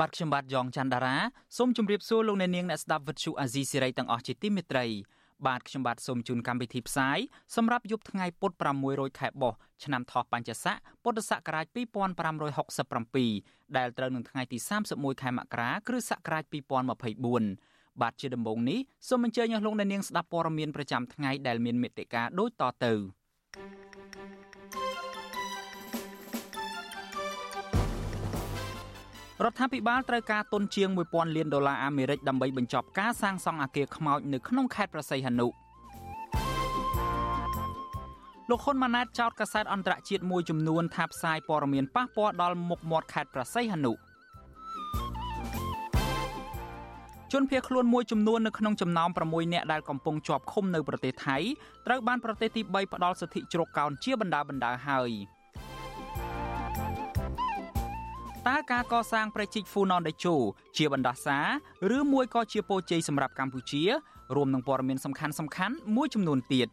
[0.00, 1.16] បាទខ្ញុំបាទយ៉ងច័ន្ទដារា
[1.56, 4.86] សូមជម្រាបសួរលោកអ្នកនាងអ្នកស្ដាប់ Vuthu Azizi Serai ទាំងអស់ជាទីមេត្រី
[5.46, 7.18] បាទខ្ញុំបាទសូមជូនកម្មវិធីផ្សាយ
[7.56, 8.52] សម្រាប់យប់ថ្ងៃពុធ
[8.86, 9.52] 600ខែបោះ
[9.84, 14.58] ឆ្នាំថោះបัญចស័កពុទ្ធសករាជ2567ដែលត្រូវនឹងថ្ងៃទី
[14.90, 16.44] 31ខែមករាគ្រិស្តសករាជ
[17.22, 22.92] 2024បាទជាដំបូងនេះសូមអញ្ជើញអស់លោកអ្នកនាងស្ដាប់ព័ត៌មានប្រចាំថ្ងៃដែលមានមេត្តាដូចតទៅ
[29.44, 35.46] រដ្ឋាភិបាលត្រូវការទុនជាង1000លានដុល្លារអាមេរិកដើម្បីបញ្ចប់ការសាងសង់អគារខ្មោចនៅក្នុងខេត្តប្រស័យហនុ
[38.50, 43.92] លោកហ៊ុនម៉ាណែតចោទកាសែតអន្តរជាតិមួយចំនួនថាផ្សាយព័ត៌មានប៉ះពាល់ដល់មុខមាត់ខេត្តប្រស័យហនុ
[47.32, 51.36] ជនភៀសខ្លួនមួយចំនួននៅក្នុងចំណោម6នាក់ដែលកំពុងជាប់ឃុំនៅប្រទេសថៃ
[51.86, 55.12] ត្រូវបានប្រទេសទី3ផ្ដល់សិទ្ធិជ្រកកោនជាបណ្ដាបណ្ដាហើយ។
[58.48, 60.34] តើការកសាងប្រជិកហ្វូណនដេជោ
[60.76, 61.38] ជាបណ្ដាសា
[61.96, 63.82] ឬមួយក៏ជាពរជ័យសម្រាប់កម្ពុជា
[64.36, 66.68] រួមនឹងព័ត៌មានសំខាន់សំខាន់មួយចំនួនទៀត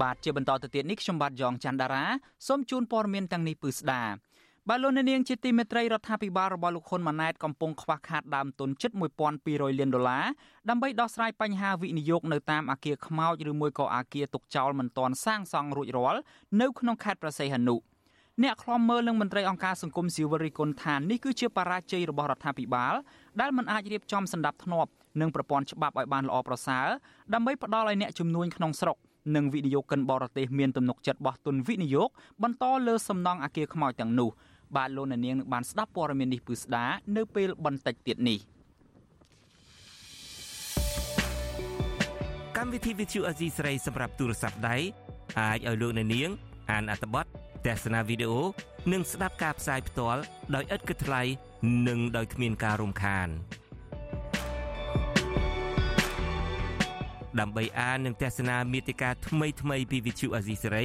[0.00, 2.04] បាទជាបន្តទៅទៀតនេះខ្ញុំបាទយ៉ងច័ន្ទដារា
[2.46, 4.02] សូមជូនព័ត៌មានទាំងនេះពឺស្ដា
[4.68, 8.90] បាទលោកនាងជាទីមេត្រីរដ្ឋាភិបាលរបស់លោកហ៊ុនម៉ាណែតកំពុងខ្វះខាតដើមទុនជិត
[9.34, 10.24] 1200លានដុល្លារ
[10.68, 16.20] ដើម្បីដោះស្រាយបញ្ហាវិនិយោគនៅតាមអគារខ្មោចឬមួយក៏អគារទុកចោលមិនទាន់សាងសង់រួចរាល់
[16.60, 17.76] នៅក្នុងខេត្តប្រស័យហនុ
[18.42, 22.94] អ្នកខ្លំមើលនឹងមន្ត្រីអង្គការសង្គមស៊ីវិលរីគុណថានេះគឺជាបរាជ័យរបស់រដ្ឋាភិបាល
[23.40, 24.90] ដែលមិនអាចរៀបចំសម្ដាប់ធ្នាប់
[25.20, 26.86] និងប្រព័ន្ធច្បាប់ឲ្យបានល្អប្រសើរ
[27.34, 28.96] ដើម្បីផ្ដល់ឲ្យអ្នកជំនួញក្នុងស្រុក
[29.36, 32.08] និងវិនិយោគិនបរទេសមានទំនុកចិត្តបោះទុនវិនិយោគ
[32.42, 34.30] បន្តលើសំណង់អគារខ្មោចទាំងនោះ
[34.76, 36.84] បាទលោកនាងនឹងបានស្ដាប់ព័ត៌មាននេះពឺស្ដា
[37.16, 38.38] នៅពេលបន្តិចទៀតនេះ
[42.56, 44.76] កម្មវិធី Vithu Azizi ស្រីសម្រាប់ទូរស័ព្ទដៃ
[45.40, 46.30] អាចឲ្យលោកនាង
[46.70, 47.26] អានអត្ថបទ
[47.66, 48.40] ទស្សនាវីដេអូ
[48.92, 50.20] និងស្ដាប់ការផ្សាយផ្ទាល់
[50.54, 51.22] ដោយឥតគិតថ្លៃ
[51.88, 53.28] និងដោយគ្មានការរំខាន
[57.40, 60.84] ដើម្បីអាននិងទស្សនាមេតិការថ្មីៗពី Vithu Azizi ស្រី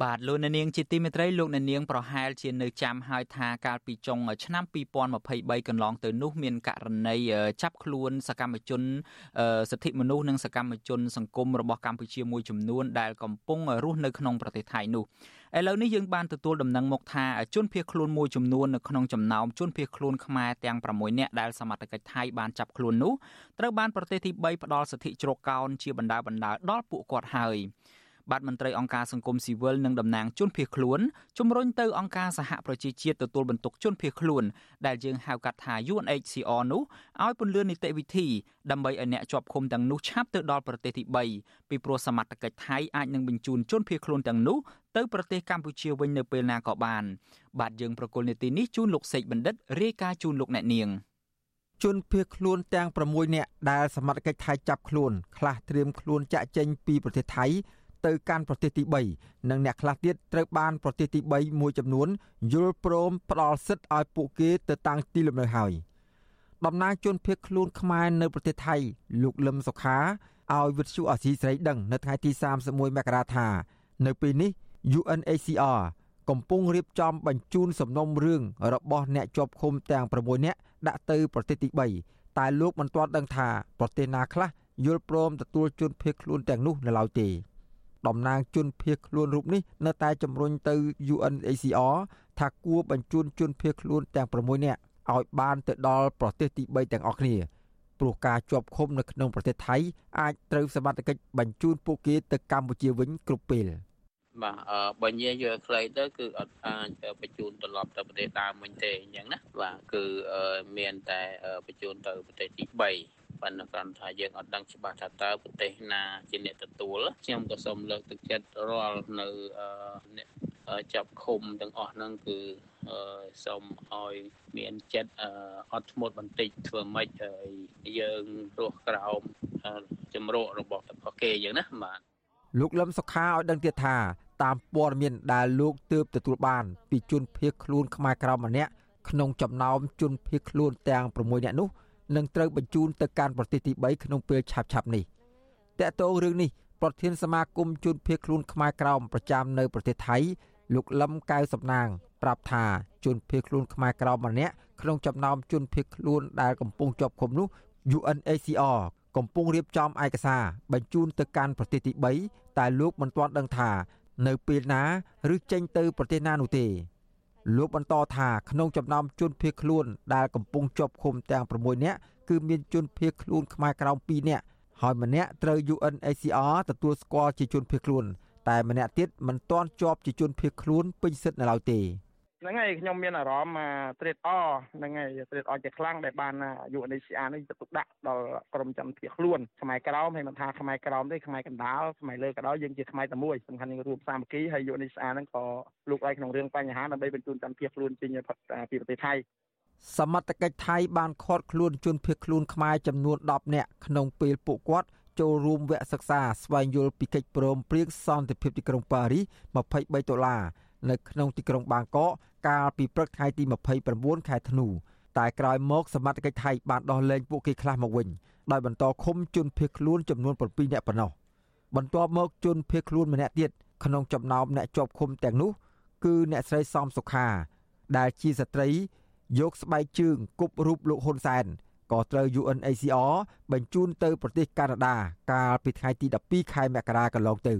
[0.00, 4.64] បាទលោកអ្នកនាងជាទីមេត្រីលោកអ្នកនាងប្រហែលជានៅចាំហើយថាកាលពីចុងឆ្នាំ
[5.14, 7.16] 2023កន្លងទៅនោះមានករណី
[7.62, 8.82] ចាប់ខ្លួនសកម្មជន
[9.70, 15.04] សិទ្ធិមនុស្សនិងសកម្មជនសង្គមរបស់កម្ពុជាមួយចំនួនដែលកំពុងរស់នៅក្នុងប្រទេសថៃនោះ
[15.58, 23.12] ឥឡូវនេះយើងបានទទួលដំណឹងមកថាជនភៀសខ្លួនមួយចំនួននៅក្នុងចំណោមជនភៀសខ្លួនខ្មែរទាំង6នាក់ដែលសមត្ថកិច្ចថៃបានចាប់ខ្លួននោះ
[23.58, 27.58] ត្រូវបានប្រទេសទី3ផ្ដល់សិទ្ធិជ្រកកោនជាបណ្ដាបណ្ដាដល់ពួកគាត់ហើយ
[28.30, 31.00] បាទមន្ត្រីអង្គការសង្គមស៊ីវិលនិងតំណាងជនភៀសខ្លួន
[31.38, 34.44] ជំរុញទៅអង្គការសហប្រជាជាតិទទួលបន្ទុកជនភៀសខ្លួន
[34.86, 36.82] ដែលយើងហៅកាត់ថា UNHCR នោះ
[37.24, 38.26] ឲ្យពន្លឿននីតិវិធី
[38.70, 41.02] ដើម្បីឲ្យអ្នកជាប់ឃុំទាំងនោះឆាប់ទៅដល់ប្រទេសទី
[41.36, 44.58] 3ពីព្រោះសមត្ថកិច្ចថៃអាចនឹងបញ្ជូនជនភៀសខ្លួនទាំងនោះ
[44.96, 47.04] ទៅប្រទេសកម្ពុជាវិញនៅពេលណាក៏បាន
[47.60, 50.90] បាទយើងប្រកុលនេតិនេះជូនលោកសេកបណ្ឌិតរាយការណ៍ជូនលោកអ្នកនាង
[51.82, 57.46] ជនភៀសខ្លួនទាំង6នាក់ដែលសមត្ថកិច្ចថៃចាប់ខ្លួនខ្លះត្រៀមខ្លួនចាក់ចេញពីប្រទេសថៃ
[58.06, 58.82] ទៅកាន់ប្រទេសទី
[59.16, 62.08] 3និងអ្នកខ្លះទៀតត្រូវបានប្រទេសទី3មួយចំនួន
[62.52, 65.72] យល់ព្រមផ្ដល់សិទ្ធិឲ្យពួកគេទៅតាំងទីលំនៅហើយ
[66.64, 68.76] តំណាងជនភៀសខ្លួនខ្មែរនៅប្រទេសថៃ
[69.22, 69.98] លោកលឹមសុខា
[70.54, 72.30] ឲ្យវិទ្យុអាស៊ីសេរីដឹងនៅថ្ងៃទី
[72.64, 73.46] 31មករាថា
[74.06, 74.50] នៅពេលនេះ
[74.98, 75.80] UNHCR
[76.30, 81.68] កំពុងរៀបចំបញ្ជូនសំណុំរឿងរបស់អ្នកជាប់ឃុំទាំង6នាក់ដាក់ទៅប្រទេសទី
[82.04, 84.48] 3តែលោកមិនទាន់ដឹងថាប្រទេសណាខ្លះ
[84.84, 87.28] យល់ព្រមទទួលជនភៀសខ្លួនទាំងនោះនៅឡើយទេ
[88.06, 90.74] តំណាងជនភៀសខ្លួនរូបនេះនៅតែជំរុញទៅ
[91.14, 91.96] UNHCR
[92.38, 97.36] ថាគួរបញ្ជូនជនភៀសខ្លួនទាំង6នាក់ឲ្យបានទៅដល់ប្រទេសទី3ទាំងអស់គ្នា
[97.98, 99.76] ព្រោះការជាប់ឃុំនៅក្នុងប្រទេសថៃ
[100.20, 103.68] អាចត្រូវសមត្ថកិច្ចបញ្ជូនពួកគេទៅកម្ពុជាវិញគ្រប់ពេល
[104.42, 106.88] បាទអឺបើនិយាយយកខ្លីទៅគឺអត់អាច
[107.20, 110.04] បញ្ជូនត្រឡប់ទៅប្រទេសដើមវិញទេអញ្ចឹងណាបាទគឺ
[110.78, 111.20] មានតែ
[111.66, 119.28] បញ្ជូនទៅប្រទេសទី3 ប៉ុន្តែគ្រាន់ថាយើងអត់ដឹងច្បាស់ថាតើប្រទេសណាជាអ្នកទទួលខ្ញុំក៏សូមលើកទឹកចិត្តរាល់នៅ
[120.16, 120.28] អ្នក
[120.94, 122.38] ចាប់ឃុំទាំងអស់ហ្នឹងគឺ
[123.44, 124.14] សូមឲ្យ
[124.58, 125.12] មានចិត្ត
[125.72, 127.08] អត់ធ្មត់បន្តិចធ្វើម៉េច
[128.00, 128.24] យើង
[128.60, 129.22] រស់ក្រោម
[130.14, 131.98] ជំរករបស់របស់គេយ៉ាងណាបាទ
[132.60, 133.96] លោកលឹមសុខាឲ្យដឹងទៀតថា
[134.42, 138.70] តាមព័ត៌មានដែលលោកទើបទទួលបាន ពីជនភៀសខ្លួនខ្មែរក្រៅម្នាក់
[139.08, 141.68] ក្នុងចំណោមជនភៀសខ្លួនទាំង6នាក់នោះ
[142.16, 145.04] នឹងត្រូវបញ្ជូនទៅកាន់ប្រទេសទី3ក្នុងពេលឆាប់ៗនេះ
[145.80, 146.50] តើតើរឿងនេះ
[146.82, 150.16] ប្រធានសមាគមជនភៀសខ្លួនខ្មែរក្រៅប្រចាំនៅប្រទេសថៃ
[150.74, 151.88] លោកលឹមកៅសំណាង
[152.22, 152.64] ប្រាប់ថា
[153.04, 157.46] ជនភៀសខ្លួនខ្មែរក្រៅម្នាក់ក្នុងចំណោមជនភៀសខ្លួនដែលកំពុងជាប់ឃុំនោះ
[157.96, 158.80] UNHCR
[159.16, 161.92] កំពុងរៀបចំឯកសារបញ្ជូនទៅកាន់ប្រទេសទី
[162.26, 163.70] 3តែលោកមិនទាន់ដឹងថា
[164.26, 164.82] នៅពេលណា
[165.34, 166.66] ឬចេញទៅប្រទេសណានោះទេ
[167.56, 171.98] លោកបន្តថាក្នុងចំណោមជនភៀសខ្លួនដែលកំពុងជាប់ឃុំទាំង6នាក់
[172.28, 174.44] គឺមានជនភៀសខ្លួនខ្មែរក្រោម2នាក់
[174.80, 178.04] ហើយម្នាក់ត្រូវ UNHCR ទទួលស្គាល់ជាជនភៀសខ្លួន
[178.48, 181.80] តែម្នាក់ទៀតមិនទាន់ជាប់ជាជនភៀសខ្លួនពេញសិទ្ធិនៅឡើយទេ
[182.42, 184.28] ហ្នឹងហើយខ្ញុំមានអារម្មណ៍ត្រេតអ
[184.76, 186.34] ហ្នឹងហើយត្រេតអជាខ្លាំងដែលបាន
[186.78, 188.24] UNHCR នេះទៅទុកដាក់ដល់
[188.54, 195.44] ក្រុមចាំភៀសខ្លួនខ្មែរក្រោមហើយមិនថាខ្មែរក្រោមទេខ្មែរកណ្ដាលខ្មែរលើក៏ដោយយើងជាខ្មែរតែមួយសំខាន់យើងរួមសាមគ្គីហើយ UNHCR ហ្នឹងក៏
[195.90, 198.10] លោកឲ្យក្នុងរឿងបញ្ហាដើម្បីបញ្ជូនចាំភៀសខ្លួនចេញ
[198.70, 199.12] ពីប្រទេសថៃ
[199.98, 204.88] សមត្ថកិច្ចថៃបានឃាត់ខ្លួនជនភៀសខ្លួនខ្មែរចំនួន10នាក់ក្នុងពេលពួកគាត់
[205.20, 209.24] ចូលរួមវគ្គសិក្សាស្វែងយល់ពីកិច្ចព្រមព្រៀងសន្តិភាពទីក្រុងប៉ារីស
[209.54, 210.42] 23ដុល្លារ
[210.90, 212.12] នៅក្នុងទីក្រុងបាងកក
[212.48, 213.44] កាលពីព្រឹកថ្ងៃទី
[213.86, 214.66] 29ខែធ្នូ
[215.18, 218.08] តែក្រោយមកសមត្ថកិច្ចថៃបានដោះលែងពួកគេខ្លះមកវិញ
[218.50, 221.10] ដោយបន្តឃុំជនភៀសខ្លួនចំនួន7នាក់ប៉ុណ្ណោះ
[221.76, 223.50] បន្ទាប់មកជនភៀសខ្លួនម្នាក់ទៀត
[223.84, 225.50] ក្នុងចំណោមអ្នកជាប់ឃុំទាំងនោះ
[226.04, 227.26] គឺអ្នកស្រីសំសុខា
[227.96, 228.68] ដែលជាស្ត្រី
[229.38, 231.44] យកស្បែកជើងគប់រូបលោកហ៊ុនសែន
[231.92, 233.14] ក៏ត្រូវ UNHCR
[233.52, 234.96] បញ្ជូនទៅប្រទេសកាណាដា
[235.32, 237.54] កាលពីថ្ងៃទី12ខែមករាកន្លងទៅ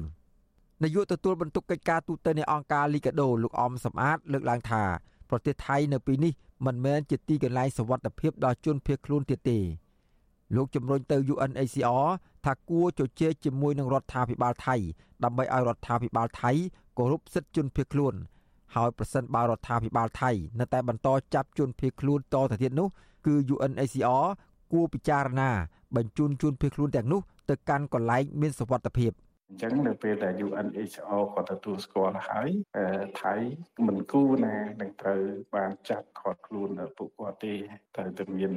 [0.82, 4.82] នាយកទទួលបន្ទុកកិច្ចការទូតនៃអង្គការលីកាដូលោកអំសំអាតលើកឡើងថា
[5.30, 6.32] ប្រទេសថៃនៅពេលនេះ
[6.66, 9.58] មិនមែនជាទីកន្លែងសុវត្ថិភាពដល់ជនភៀសខ្លួនទៀតទេ
[10.56, 12.08] លោកជំរុញទៅ UNHCR
[12.44, 14.76] ថាគួរជជែកជាមួយនឹងរដ្ឋាភិបាលថៃ
[15.24, 16.50] ដើម្បីឲ្យរដ្ឋាភិបាលថៃ
[16.98, 18.14] គោរពសិទ្ធិជនភៀសខ្លួន
[18.74, 20.30] ហើយប្រសិនបើរដ្ឋាភិបាលថៃ
[20.60, 22.88] នៅតែបន្តចាប់ជនភៀសខ្លួនតទៅទៀតនោះ
[23.26, 24.26] គឺ UNHCR
[24.72, 25.50] គួរពិចារណា
[25.96, 29.12] បញ្ជូនជនភៀសខ្លួនទាំងនោះទៅកាន់កន្លែងមានសុវត្ថិភាព
[29.52, 32.50] អញ្ចឹងនៅពេលដែល UNHCR គាត់ទទួលស្គាល់ហើយ
[33.22, 33.34] ថៃ
[33.86, 35.22] មិនគូណានឹងត្រូវ
[35.54, 37.54] បានចាប់គាត់ខ្លួនពួកគាត់ទេ
[37.96, 38.52] ត្រូវតែមាន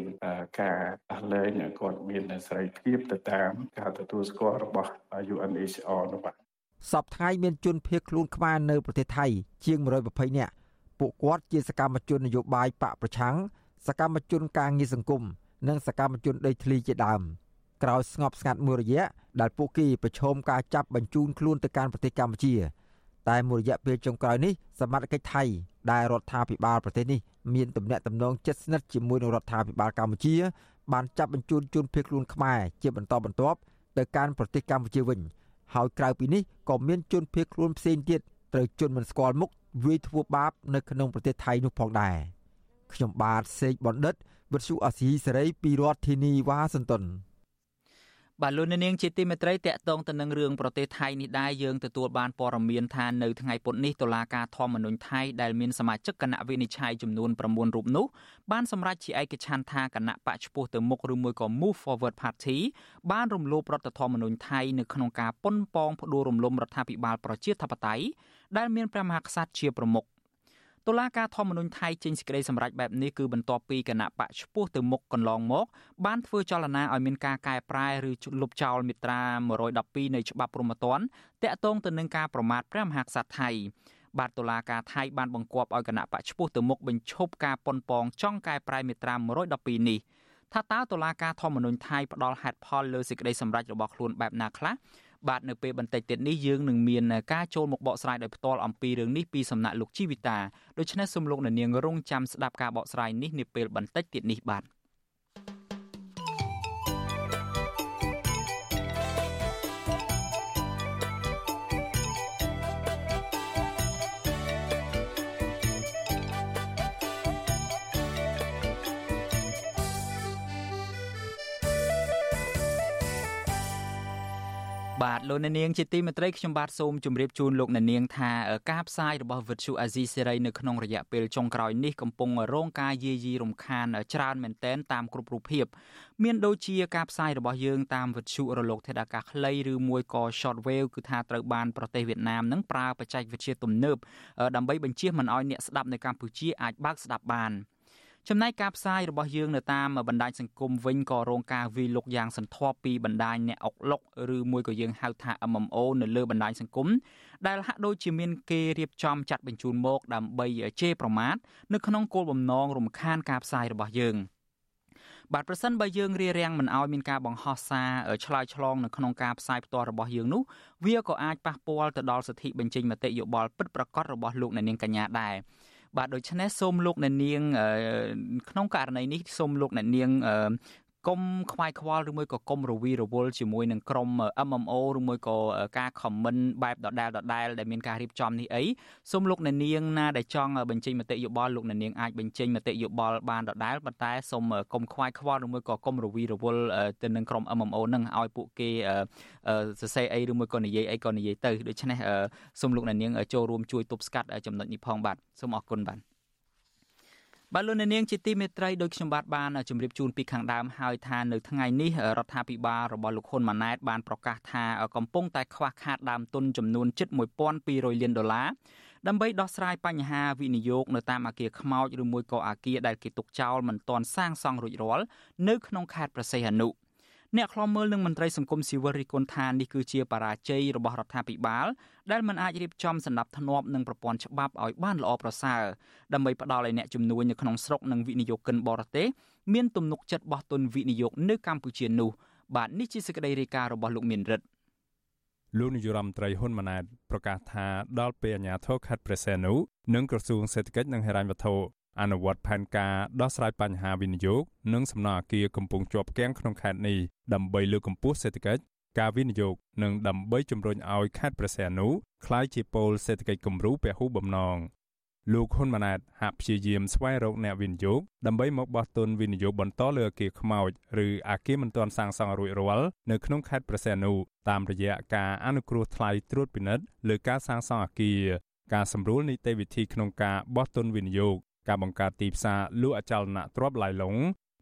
[0.62, 0.80] ការ
[1.12, 4.92] អះលែងឲ្យគាត់មានសេរីភាពទៅតាមការទទួលស្គាល់របស់
[5.34, 6.36] UNHCR នោះបាទ
[6.92, 9.26] សពថ្ងៃមានជនភៀសខ្លួនខ្មែរនៅប្រទេសថៃ
[9.66, 10.54] ជាង120នាក់
[11.00, 13.36] ពួកគាត់ជាសកម្មជននយោបាយបកប្រឆាំង
[13.88, 15.24] សកម្មជនការងារសង្គម
[15.68, 17.22] និងសកម្មជនដីធ្លីជាដើម
[17.86, 19.04] ក្រោយស្ងប់ស្ងាត់មួយរយៈ
[19.42, 22.54] ដែលពួកគេប្រឈមការចាប់បញ្ជូនខ្លួនទៅកាន់ប្រទេសកម្ពុជា
[23.30, 25.44] តែមួយរយៈពេលចុងក្រោយនេះសមត្ថកិច្ចថៃ
[25.92, 27.20] ដែលរដ្ឋាភិបាលប្រទេសនេះ
[27.56, 30.36] មានទំនាក់ទំនងជិតស្និទ្ធជាមួយនឹងរដ្ឋាភិបាលកម្ពុជា
[30.94, 33.58] បានចាប់បញ្ជូនជនភៀសខ្លួនខ្មែរជាបន្តបន្ទាប់
[33.98, 35.20] ទៅកាន់ប្រទេសកម្ពុជាវិញ
[35.74, 38.22] ហើយក្រៅពីនេះក៏មានជនភៀសខ្លួនផ្សេងទៀត
[38.54, 39.50] ត្រូវជន់មិនស្គាល់មុខ
[39.86, 42.16] វាយធ្វើបាបនៅក្នុងប្រទេសថៃនោះផងដែរ
[42.94, 44.16] ខ្ញុំបាទសេកបណ្ឌិត
[44.54, 47.04] វិទ្យុអាស៊ីសេរីពីរដ្ឋធានីវ៉ាស៊ីនតោន
[48.44, 58.06] បាទលោកនាងជាទីមេត្រីតកតងទៅនឹងរឿងប្រទេសថៃនេះដែរយើងទទួលបានព័ត៌មានថានៅថ្ងៃពុធនេះតុលាការធម្មនុញ្ញថៃដែលមានសមាជិកគណៈវិនិច្ឆ័យចំនួន9រូបនោះ
[58.52, 62.58] បានសម្រេចជាឯកច្ឆន្ទថាគណៈបកឈ្មោះទៅមុខឬមួយក៏ Move Forward Party
[63.12, 68.06] បានរំលោភរដ្ឋធម្មនុញ្ញថៃនៅក្នុងការប៉ុនប៉ងផ្ដួលរំលំរដ្ឋាភិបាលប្រជាធិបតេយ្យ
[68.58, 70.06] ដែលមានព្រះមហាក្សត្រជាប្រមុខ
[70.90, 75.66] តុលាការធម្មនុញ្ញថៃចេញសេចក្តីសម្រេចបែបនេះគឺបន្ទាប់ពីគណៈបកឈ្មោះទៅមុខកន្លងមក
[76.06, 78.12] បានធ្វើចលនាឲ្យមានការកែប្រែឬ
[78.42, 79.22] លុបចោលមាត្រា
[79.68, 81.04] 112នៃច្បាប់ព្រហ្មទណ្ឌ
[81.44, 83.50] តាក់ទងទៅនឹងការប្រមាថព្រះមហាក្សត្រថៃ
[84.20, 89.14] បាទតុលាការថៃបានបង្គាប់ឲ្យគណៈបកឈ្មោះទៅមុខបញ្ឈប់ការប៉ុនប៉ងចង់កែប្រែមាត្រា
[89.52, 90.00] 112នេះ
[90.54, 94.74] ថាតើតុលាការធម្មនុញ្ញថៃផ្ដល់ហេតុផលលើសេចក្តីសម្រេចរបស់ខ្លួនបែបណាខ្លះ
[95.28, 97.04] បាទនៅពេលបន្តិចទៀតនេះយើងនឹងមាន
[97.34, 100.38] ការចូលមកបកស្រាយដោយផ្ទាល់អំពីរឿងនេះពីសំណាក់លោកជីវិតា
[100.80, 104.75] ដូច្នេះសូមលោកអ្នកនាងរងចាំស្ដាប់ការបកស្រាយនេះនាពេលបន្តិចទៀតនេះបាទ
[125.36, 128.32] លោកអ្នកនាងជាទីមេត្រីខ្ញុំបាទសូមជម្រាបជូនលោកអ្នកនាងថា
[128.72, 135.66] ការផ្សាយរបស់វិទ្យុអាស៊ីសេរីនៅក្នុងរយៈពេលចុងក្រោយនេះកំពុងរងការយាយីរំខានច្រើនមែនទែនតាមគ្រប់រូបភាព
[136.24, 143.98] មានដូចជាការផ្សាយរបស់យើងតាមវិទ្យុរលកធាតុអាកាសខ្លីឬមួយក៏ short wave គឺថាត្រូវបានប្រទេសវៀតណាមនឹងប្រើបច្ចេកវិទ្យាទំនើប
[144.56, 147.54] ដើម្បីបញ្ជៀសមិនឲ្យអ្នកស្ដាប់នៅកម្ពុជាអាចបើកស្ដាប់បាន។
[148.30, 154.02] ចំណែកការផ្សាយរបស់យើងនៅតាមបណ្ដាញសង្គមវិញក៏រងការវាយលុកយ៉ាងសន្ធាប់ពីបណ្ដាញអ្នកអុកលុក
[154.36, 156.88] ឬមួយក៏យើងហៅថា MMO នៅលើបណ្ដាញសង្គម
[157.48, 160.48] ដែលហាក់ដូចជាមានគេរៀបចំចាត់បញ្ជូនមកដើម្បី
[160.82, 161.36] ជេរប្រមាថ
[161.74, 164.16] នៅក្នុងគោលបំណងរំខានការផ្សាយរបស់យើង
[165.34, 167.92] បាទប្រសិនបើយើងរារាំងមិនឲ្យមានការបង្ហោះសារ
[168.26, 170.42] ឆ្លើយឆ្លងនៅក្នុងការផ្សាយផ្ទាល់របស់យើងនោះ
[170.86, 175.36] វាក៏អាចប៉ះពាល់ទៅដល់សិទ្ធិបញ្ចេញមតិយោបល់ពិតប្រាកដរបស់លោកអ្នកនាងកញ្ញាដែរ
[175.98, 177.42] បាទដូច្នេះសូមលោកអ្នកនាង
[178.50, 180.10] ក្នុងករណីនេះសូមលោកអ្នកនាង
[181.08, 181.22] កុំ
[181.54, 184.10] ខ្វាយខ្វល់ឬមួយក៏កុំរវីរវល់ជាមួយនឹងក្រុម
[184.48, 185.38] MMO ឬមួយក៏
[185.78, 188.64] ការ comment បែបដដែលដដែលដែលមានការរៀបចំនេះអី
[189.12, 196.64] សូមលោកអ្នកនាងណាដែលចង់បញ្ចេញមតិយោបល់លោកអ្នកនាងអាចបញ្ចេញមតិយោបល់បានដដែលប៉ុន្តែសូមកុំខ្វាយខ្វល់ឬមួយក៏កុំរវីរវល់
[197.04, 198.70] ទៅនឹងក្រុម MMO នឹងឲ្យពួកគេ
[199.82, 201.98] សរសេរអីឬមួយក៏និយាយអីក៏និយាយទៅដូច្នេះ
[202.62, 206.15] សូមលោកអ្នកនាងចូលរួមជួយទប់ស្កាត់ចំណុចនេះផងបាទសូមអរគុណបាទ
[207.54, 214.64] បាទលោកអ្នកនាងជាទីមេត្រីដោយខ្ញុំបាទបានជម្រាបជូនពីខាងដើមហើយថានៅថ្ងៃនេះរដ្ឋាភិបាលរបស់លោកហ៊ុនម៉ាណែតបានប្រកាសថា
[214.96, 217.08] កំពុងតែខ្វះខាតដើមទុនចំនួនជិត
[217.56, 218.48] 1200លានដុល្លារ
[219.08, 225.06] ដើម្បីដោះស្រាយបញ្ហាវិនិយោគនៅតាមអគារខ្មោចឬមួយក៏អគារដែលគេទុកចោលមិនទាន់សាងសង់រួចរាល់
[225.48, 226.70] នៅក្នុងខេត្តប្រសេះអនុ
[227.38, 231.68] អ្នកខ្លំមើលនឹងមន្ត្រីសង្គមស៊ីវិលរិះគន់ថានេះគឺជាបរាជ័យរបស់រដ្ឋាភិបាល
[232.12, 235.62] ដែលមិនអាចរៀបចំសន្តិភាពធ្នាប់និងប្រព័ន្ធច្បាប់ឲ្យបានល្អប្រសើរ
[236.14, 239.08] ដើម្បីផ្ដល់ឲ្យអ្នកជំនួញនៅក្នុងស្រុកនិងវិនិយោគិនបរទេស
[239.54, 242.10] មានទំនុកចិត្តបោះទុនវិនិយោគនៅកម្ពុជានោះ
[242.56, 244.46] បាទនេះជាសេចក្តីរាយការណ៍របស់លោកមានរិទ្ធ
[245.60, 247.66] លោកនាយរដ្ឋមន្ត្រីហ៊ុនម៉ាណែតប្រកាសថា
[248.00, 249.54] ដល់ពេលអាជ្ញាធរខេត្តព្រះសីហនុ
[249.96, 251.56] និងក្រសួងសេដ្ឋកិច្ចនិងហិរញ្ញវត្ថុ
[252.02, 254.42] អនុវត្តផែនការដោះស្រាយបញ្ហាវិនិយោគ
[254.74, 256.98] និងសំណង់អគារកំពុងជាប់គាំងក្នុងខេត្តនេះ
[257.34, 258.64] ដើម្បីលើកកម្ពស់សេដ្ឋកិច្ច
[259.00, 261.88] ការវិនិយោគនិងដើម្បីជំរុញឲ្យខេត្តព្រះសីហនុ
[262.26, 264.58] ក្លាយជាពូលសេដ្ឋកិច្ចគំរូពហុបំណង
[265.34, 270.70] លោកហ៊ុនម៉ាណែតហាក់ព្យាយាមស្វែងរកអ្នកវិនិយោគដើម្បីមកបោះទុនវិនិយោគបន្តលើអគារខ្មោច
[271.06, 274.12] ឬអគារមិនទាន់សាងសង់រួចរាល់នៅក្នុងខេត្តព្រះសីហនុ
[274.50, 278.22] តាមរយៈការអនុគ្រោះថ្លៃត្រួតពិនិត្យលើការសាងសង់អគារ
[278.74, 284.16] ការសម្រួលនីតិវិធីក្នុងការបោះទុនវិនិយោគ ការបង្កើតទីផ្សារលក់អចលនទ្រព្យឡាយឡុង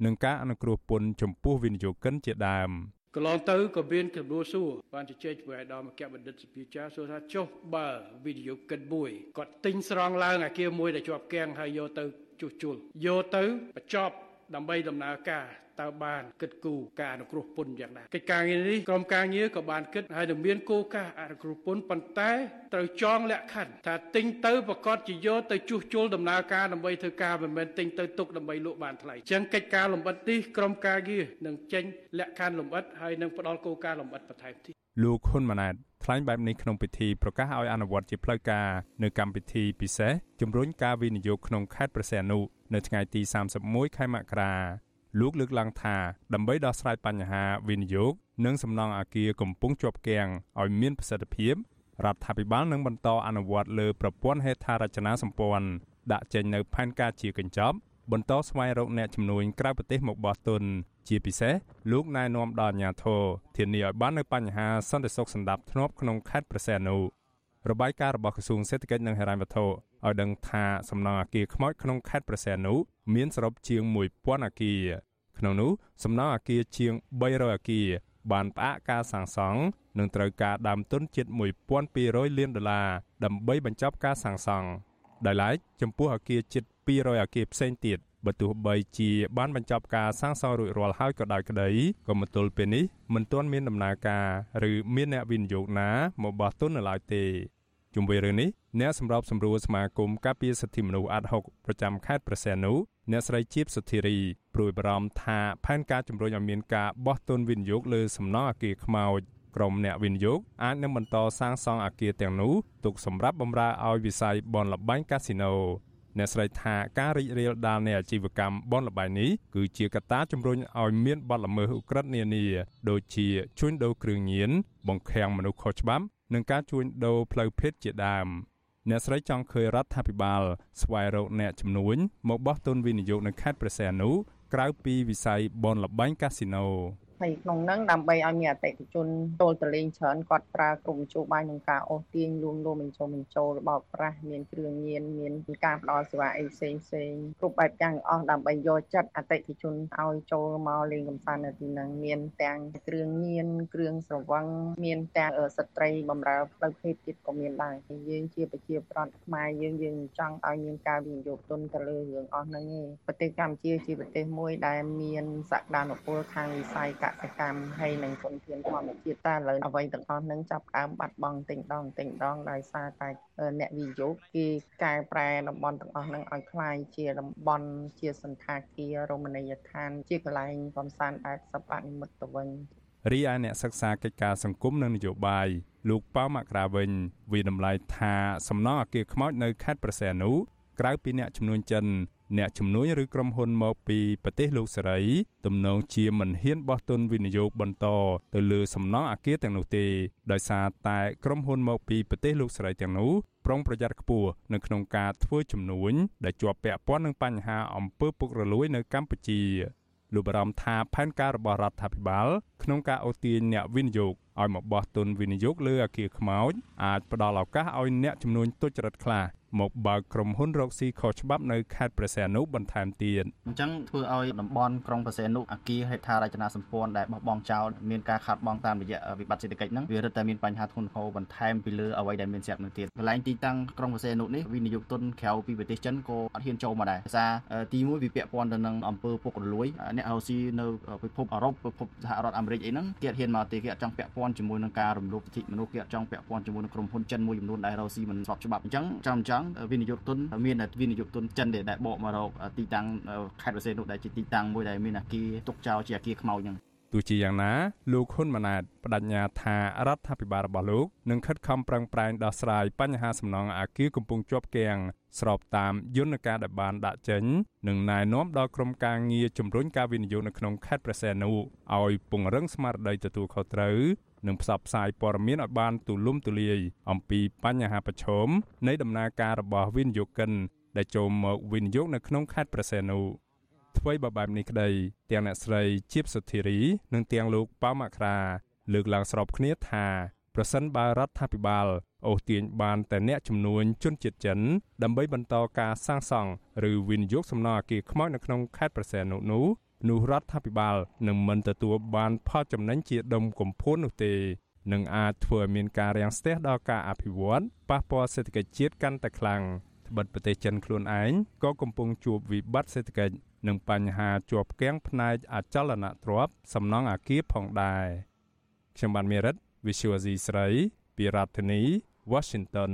[0.06, 2.72] និងការអនុគ្រោះពន្ធចំពោះវិនិយោគិនជាដើម
[3.16, 7.46] កន្លងទៅក៏មានចំនួនសួរបានជជែកជាមួយអាដាមអគ្គបណ្ឌិតសភាចាសួរថាចុះ
[7.76, 7.88] បើ
[8.26, 12.06] វិនិយោគិនមួយគាត់ទិញស្រង់ឡើងអាគារមួយដែលជាប់គាំងហើយយកទៅ
[12.42, 13.44] ជួសជុលយកទៅ
[13.78, 14.16] បញ្ចប់
[14.56, 15.46] ដើម្បីដំណើរការ
[15.82, 22.32] តើបានគិតគូរការអនុគ្រោះពន្ធយ៉ាងណាកិច្ចការងារនេះក្រុមការងារក៏បានគិតហើយនឹងមានគោលការណ៍អនុគ្រោះពន្ធប៉ុន្តែ
[22.74, 31.84] ត្រូវចងលក្ខខណ្ឌថាទិញទៅប្រកាសជាយកទៅជួសជុលដំណើរការដើម្បីធ្វើការមិនមែនទិញទៅទុកដើម្បីលក់បានថ្លៃអញ្ចឹងកិច្ចការលម្អិតនេះក្រុមការងារនឹងចេញ
[32.20, 38.68] លក្ខខណ្ឌលម្អិតហើយនឹងផ្ដល់គោលការណ៍លម្អិតបន្ថែមទៀតលោកហ៊ុនម៉ាណែតថ្លែងបែបនេះក្នុងពិធីប្រកាសឲ្យអនុវត្តជាផ្លូវការ
[39.04, 42.40] នៅកម្មវិធីពិសេសជំរុញការវិនិយោគក្នុងខេត្តព្រះសីហនុ
[42.74, 43.22] នៅថ្ងៃទី
[43.60, 44.54] 31ខែមករា
[45.20, 45.96] លោកលើកឡើងថា
[46.34, 48.14] ដើម្បីដោះស្រាយបញ្ហាវិនិយោគ
[48.46, 50.28] និងសំណង់អគារកំពុងជាប់គាំង
[50.62, 51.56] ឲ្យមានប្រសិទ្ធភាព
[52.06, 55.68] រដ្ឋាភិបាលនឹងបន្តអនុវត្តលើប្រព័ន្ធហេដ្ឋារចនាសម្ព័ន្ធ
[56.12, 57.78] ដាក់ចេញនៅផែនការជាកញ្ចប់
[58.12, 60.62] បន្តស្វែងរកអ្នកជំនួញក្រៅប្រទេសមកបោះទុន
[61.08, 61.54] ជាពិសេស
[61.92, 63.24] លោកណែនាំដល់អាជ្ញាធរ
[63.58, 66.98] ធានាឲ្យបាននូវបញ្ហាសន្តិសុខសម្ដាប់ធ្នាប់ក្នុងខេត្តព្រះសីហនុ
[67.72, 72.76] របាយការណ៍របស់ក្រសួងសេដ្ឋកិច្ចនិងហិរញ្ញវត្ថុឲ្យដឹងថាសំណង់អគារខ្មោចក្នុងខេត្តព្រះសីហនុ
[73.16, 73.82] មានសរុបជាង
[74.16, 74.86] 1000អគារ
[75.40, 75.72] ក្នុងនោះ
[76.04, 77.88] សំណង់អគារជាង300អគារ
[78.32, 79.62] បានផ្អាកការសាងសង់
[79.98, 81.26] និងត្រូវការដើមទុនជិត
[81.82, 82.90] 1200លានដុល្លារ
[83.26, 84.68] ដើម្បីបញ្ចប់ការសាងសង់
[85.26, 91.70] ដោយឡែកចំពោះអគារជិត200អគារផ្សេងទៀត បើទោះបីជាបានបញ្ចប់ការសាងសង់រួចរាល់ហើយក៏ដោយក្តី
[92.08, 94.26] ក៏មកទល់ពេលនេះមិនទាន់មានដំណើរការ
[94.70, 95.90] ឬមានអ្នកវិនិយោគណា
[96.24, 97.24] មកបោះទុននៅឡើយទេ
[97.96, 98.50] ជុំវិញរឿងនេះ
[98.80, 102.74] អ្នកសម្របសម្រួលសមាគមការពារសិទ្ធិមនុស្សអាត់ហុកប្រចាំខេត្តព្រះសីហនុ
[103.12, 104.18] អ្នកស្រីជីបសុធារី
[104.54, 109.22] ព្រួយបារម្ភថាផែនការជំរុញឲ្យមានការបោះទុនវិនិយោគលើសំណង់អគារខ្មោច
[109.56, 112.54] ក្រុមអ្នកវិនិយោគអាចនឹងបន្តសាងសង់អគារទាំងនោះ
[112.86, 115.54] ទុកសម្រាប់បម្រើឲ្យវិស័យបនលបែងកាស៊ីណូ
[116.18, 122.46] អ្នកស្រីថាការរីករាលដាលនៃអាជីវកម្មបនលបែងនេះគឺជាកត្តាជំរុញឲ្យមានបទល្មើសឧក្រិដ្ឋនានា
[122.90, 123.28] ដូចជា
[123.60, 124.52] ជួញដូរគ្រឿងញៀន
[124.88, 128.28] បង្ខាំងមនុស្សខុសច្បាប់និងការជួញដូរផ្លូវភេទជាដើម
[128.90, 130.44] អ្នកស្រីចង់ឃើញរដ្ឋាភិបាល
[130.82, 131.98] ស្វែងរកអ្នកជំនួញ
[132.30, 134.10] មកបោះទុនវិនិយោគនៅខេត្តព្រះសីហនុ
[134.54, 136.66] ក្រៅពីវិស័យបនលបែងកាស៊ីណូ
[137.22, 139.08] ហើយក្នុងហ្នឹងដើម្បីឲ្យមានអតិថិជន
[139.40, 145.34] ចូលទៅលេងច្រើនគាត់ប្រើក្រុមជួបាយក្នុងការអូសទាញលួងលោមបញ្ចូលបញ្ចូលរបស់ប្រាស់មានគ្រឿងញៀនមាន
[145.66, 154.46] ការផ្ដល់សេវាអីផ្សេងផ្សេងគ្រប់បែបយ៉ាងអស់ដើម្បីយកចិត្តអតិថិជនឲ្យចូលមកលេងកម្សាន្តនៅទីហ្នឹងមានទាំងគ្រឿងញៀនគ្រឿងស្រវឹង
[154.84, 157.76] មានទាំងស្ត្រីបម្រើផ្លូវភេទទៀតក៏មានដែរ
[158.10, 173.09] យើងជាប្រជាប្រដ្ឋខ្មែរយើងយើងចង់ឲ្យមានការវិនិយោគទុនទៅលើរឿងអស់ហ្នឹងឯងប្រទេសកម្ពុជាជាប្រទេសមួយដែលមានសក្តានុពលខាងវិស័យកសិកម្មហើយនិងធនធានធម្មជាតិតែឥឡូវអ្វីទាំងអស់ហ្នឹងចាប់ដើមបាត់បង់ទិញដងទិញដងដោយសារតែ
[173.61, 174.47] អ្នកវិនិយោគគេ
[174.85, 177.69] កែប្រែតំបន់ទាំងអស់ហ្នឹងឲ្យคล้ายជាតំបន់
[178.01, 182.49] ជាសន្តាគាររមណីយដ្ឋាន ជាកន្លែងកំសាន្តបែបសប្បនិមិត្តទៅវិញ
[183.13, 185.49] រីឯអ្នកសិក្សាកិច្ចការសង្គមនិងនយោបាយ
[185.89, 186.91] លោកប៉ៅមករាវិញ
[187.33, 188.15] វិតម្លៃថា
[188.49, 190.31] សំណង់អគារខ្មោចនៅខេត្តប្រសែនុ
[190.81, 191.85] ក្រៅពីអ្នកចំនួនចិន
[192.38, 195.02] អ្នកជំនួញឬក្រុមហ៊ុនមកពីប្រទេសលោកសេរី
[195.46, 197.88] ទំនងជាមិនហ៊ានបោះទុនវិនិយោគបន្ត
[198.34, 199.86] ទៅលើសំណង់អគារទាំងនោះទេ
[200.32, 203.12] ដោយសារតែក្រុមហ៊ុនមកពីប្រទេសលោកសេរីទាំងនោះ
[203.46, 205.94] ប្រុងប្រយ័ត្នខ្ពស់នៅក្នុងការធ្វើជំនួញ
[206.26, 209.42] ដែលជាប់ពាក់ព័ន្ធនឹងបញ្ហាអំពើពុករលួយនៅកម្ពុជា
[210.14, 212.28] លោកបារម្ភថាផែនការរបស់រដ្ឋាភិបាល
[212.64, 216.52] ក្នុងការអូសទាញអ្នកវិនិយោគឲ្យមកបោះទុនវិនិយោគលើអគារខ្មោច
[216.84, 219.26] អាចផ្ដល់ឱកាសឲ្យអ្នកចំនួនទុច្ចរិតខ្លះ
[219.60, 237.32] មកបើកក្រុមហ៊ុនរកស៊ីខុសច្បាប់នៅខេត្តព្រះសីហនុបន្ថែមទៀតអញ្ចឹងធ្វើឲ្យតំបន់ក្រុងព្រះសីហនុអាគារហេដ្ឋារចនាសម្ព័ន្ធដែលបោះបង់ចោលមានការខាតបង់តាមរយៈវិបត្តិសេដ្ឋកិច្ចហ្នឹងវារឹតតែមានបញ្ហាធ្ងន់ធ្ងរបន្ថែមពីលើអ្វីដែលមានស្រាប់នឹងទៀតកន្លែងទីតាំងក្រុងព្រះសីហនុនេះវិនិយោគទុនក្រៅពីប្រទេសចិនក៏អត់ហ៊ានចូលមកដែរដោយសារ
[237.74, 239.68] ទីមួយវាពាក់ព័ន្ធទៅនឹងអំពើពុករលួយ
[239.98, 240.66] អ្នករកស៊ីនៅ
[241.04, 252.86] ពិភពអឺរ៉ុបពិភពសហរដ្ឋអាមេរិកអីហ្នឹងគេអត់ហ៊ានមកទេគេអត់ចង់ពាក់ព័ន្ធជាមួយនឹងការរំលោភសិទ្ធិមនុស្សគេអត់ចង់ពាក់ព័ន្ធជាមួយនឹងក្រុមហ៊ុនចិនមួយចំនួនដែលរកស៊ីមិនស្របច្បាប់អញ្ចឹងចាំអញ្ចឹងវិនិយោគទុនមានវិនិយោគទុនចិនដែលបកមករកទីតាំង
[253.42, 256.58] ខេត្តបរសេនុដែលជាទីតាំងមួយដែលមានអាគារទុកចោលជាអាគារខ្មោចហ្នឹង
[256.94, 257.52] ទោះជាយ៉ាងណា
[257.92, 259.58] លោកហ៊ុនម៉ាណែតបដិញ្ញាថា
[259.88, 264.78] រដ្ឋាភិបាលរបស់លោកនឹងខិតខំប្រឹងប្រែងដោះស្រាយបញ្ហាសំណង់អាគារកំពុងជាប់គាំង
[265.20, 267.24] ស្របតាមយន្តការដែលបានដាក់ចេញ
[267.68, 273.78] និងណែនាំដល់ក្រុមការងារជំរុញការវិនិយោគនៅក្នុងខេត្តព្រះសីហនុឲ្យពង្រឹងស្មារតីទទួលខុសត្រូវ
[274.28, 276.60] និងផ្សព្វផ្សាយព័ត៌មានឲ្យបានទូលំទូលាយ
[276.92, 278.28] អំពីបញ្ហាប្រឈម
[278.68, 280.32] នៃដំណើរការរបស់វិនិយោគិន
[280.78, 283.00] ដែលចូលមកវិនិយោគនៅក្នុងខេត្តព្រះសីហនុ
[283.78, 284.70] អ្វីបើបែបនេះក្តី
[285.12, 286.60] ទាំងអ្នកស្រីជាបសុធារី
[286.94, 288.18] និងទាំងលោកប៉ៅមករា
[288.74, 289.86] លើកឡើងស្របគ្នាថា
[290.36, 291.68] ប្រសិនបើរដ្ឋាភិបាល
[292.08, 294.40] អូសទាញបានតែអ្នកចំនួនជនជាតិចិន
[294.84, 296.32] ដើម្បីបន្តការសាងសង់
[296.70, 299.46] ឬវិនិយោគសំណង់អគារខ្មោចនៅក្នុងខេត្តប្រសែននោះនោះ
[300.10, 304.14] រដ្ឋាភិបាលនឹងមិនទទួលបានផលចំណេញជាដុំកំភួននោះទេ
[304.72, 309.42] នឹងអាចធ្វើឲ្យមានការរាំងស្ទះដល់ការអភិវឌ្ឍប៉ះពាល់សេដ្ឋកិច្ចជាតិកាន់តែខ្លាំង
[309.88, 311.12] ត្បិតប្រទេសចិនខ្លួនឯង
[311.44, 313.16] ក៏កំពុងជួបវិបត្តិសេដ្ឋកិច្ច
[313.48, 317.86] និងបញ្ហាជាប់គាំងផ្នែកអចលនទ្រព្យសំណង់អគារផងដែរ
[318.78, 320.48] ខ្ញុំបានមេរិត Visual C ស្រី
[320.98, 321.62] ពីរដ្ឋធានី
[322.14, 322.72] Washington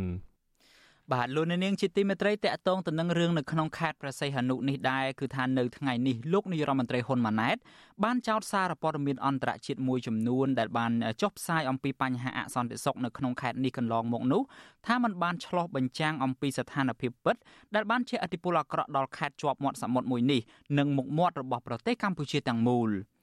[1.14, 7.58] បាទលោកនាងជាទីមេត្រីតកតងទៅនឹងរឿងនៅក្នុងខេត្តប្រស័យហនុនេះដែរគឺថានៅថ្ងៃនេះលោកនាយរដ្ឋមន្ត្រីហ៊ុនម៉ាណែត
[8.04, 10.92] បានចោទសារព័ត៌មានអន្តរជាតិមួយចំនួនដែលបាន
[11.22, 14.42] ចុះផ្សាយអំពីបញ្ហាអសន្តិសុខនៅក្នុងខេត្តនេះកន្លងមកនោះ
[14.86, 17.36] ថាมันបានឆ្លោះបញ្ចាំងអំពីស្ថានភាពពិត
[17.76, 20.42] ដែលបានជាអតិពលអាក្រក់ដល់ខេត្តជាប់មាត់សមុទ្រមួយនេះ
[20.78, 22.92] និងមុខមាត់របស់ប្រទេសកម្ពុជាទាំងមូល។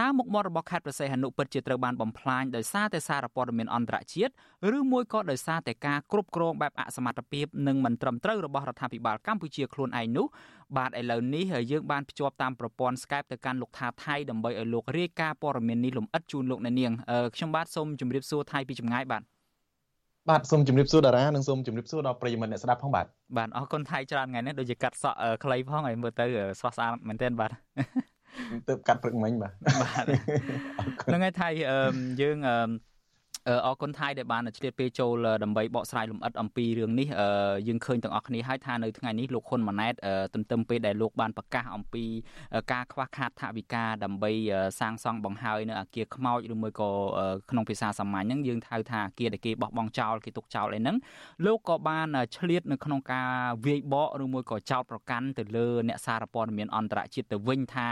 [0.00, 4.32] តើមុខមាត់របស់ខេត្តប្រសេះហនុពិតជាត្រូវបានបំផ្លាញដោយសារតែសារព័ត៌មានអន្តរជាតិ
[4.76, 10.26] ឬមួយក៏ដោយសារតែការគ្រប់គ្រងបែបអសមត្ថភាពនិងមិនត្រឹមត្រូវរបស់រដ្ឋាភិបាលកម្ពុជាខ្លួនឯងនោះ
[10.76, 16.92] បាទឥឡូវនេះយើងបានភ្ជាប់តាមប្រព័ន្ធ Skype ទៅកាន់លោកថាថៃដើម្បីឲ្យលោករាយការណ៍ព័ត៌មាននេះលម្អិតជូនលោកអ្នកនាង
[17.36, 19.22] ខ្ញុំបាទសូមជម្រាបសួរថៃពីចម្ងាយបាទ
[20.30, 26.26] បាទសូមជម្រាបសួរតារានិងសូមជម្រាបសួរដល់ប្រិយមិត្តអ្នកស្ដាប់ផងបាទបាទអរគុណថៃច្រើនថ្ងៃនេះដូចជាកាត់សក់ខ្លីផងហើយមើលទៅ
[26.60, 27.50] ស្រស់ស្អាតមែនទែនបាទ
[28.68, 30.04] ទៅកាត់ព្រឹកមិញបាទបាទ
[31.04, 31.48] ហ្នឹងហើយថៃ
[32.22, 32.36] យើង
[33.48, 37.08] អរគុណថៃដែលបានឆ្លៀតពេលចូលដើម្បីបកស្រាយលម្អិតអំពីរឿងនេះ
[37.68, 39.94] យើងឃើញទាំងអស់គ្នាហើយថានៅថ្ងៃនេះលោកហ៊ុនម៉ាណែត
[40.34, 42.04] ទន្ទឹមពេលដែលលោកបានប្រកាសអំពី
[42.72, 44.32] ការខ្វះខាតថវិកាដើម្បី
[44.80, 46.90] សាងសង់បង្ហើយនៅអាគារខ្មោចឬមួយក៏
[47.50, 50.96] ក្នុងភាសាសាមញ្ញហ្នឹងយើងហៅថាអាគារដែលគេបោះបង់ចោលគេទុកចោលអីហ្នឹង
[51.46, 53.30] លោកក៏បានឆ្លៀតនៅក្នុងការ
[53.66, 57.88] វាយបកឬមួយក៏ចោតប្រកាន់ទៅលើអ្នកសារព័ត៌មានអន្តរជាតិទៅវិញថា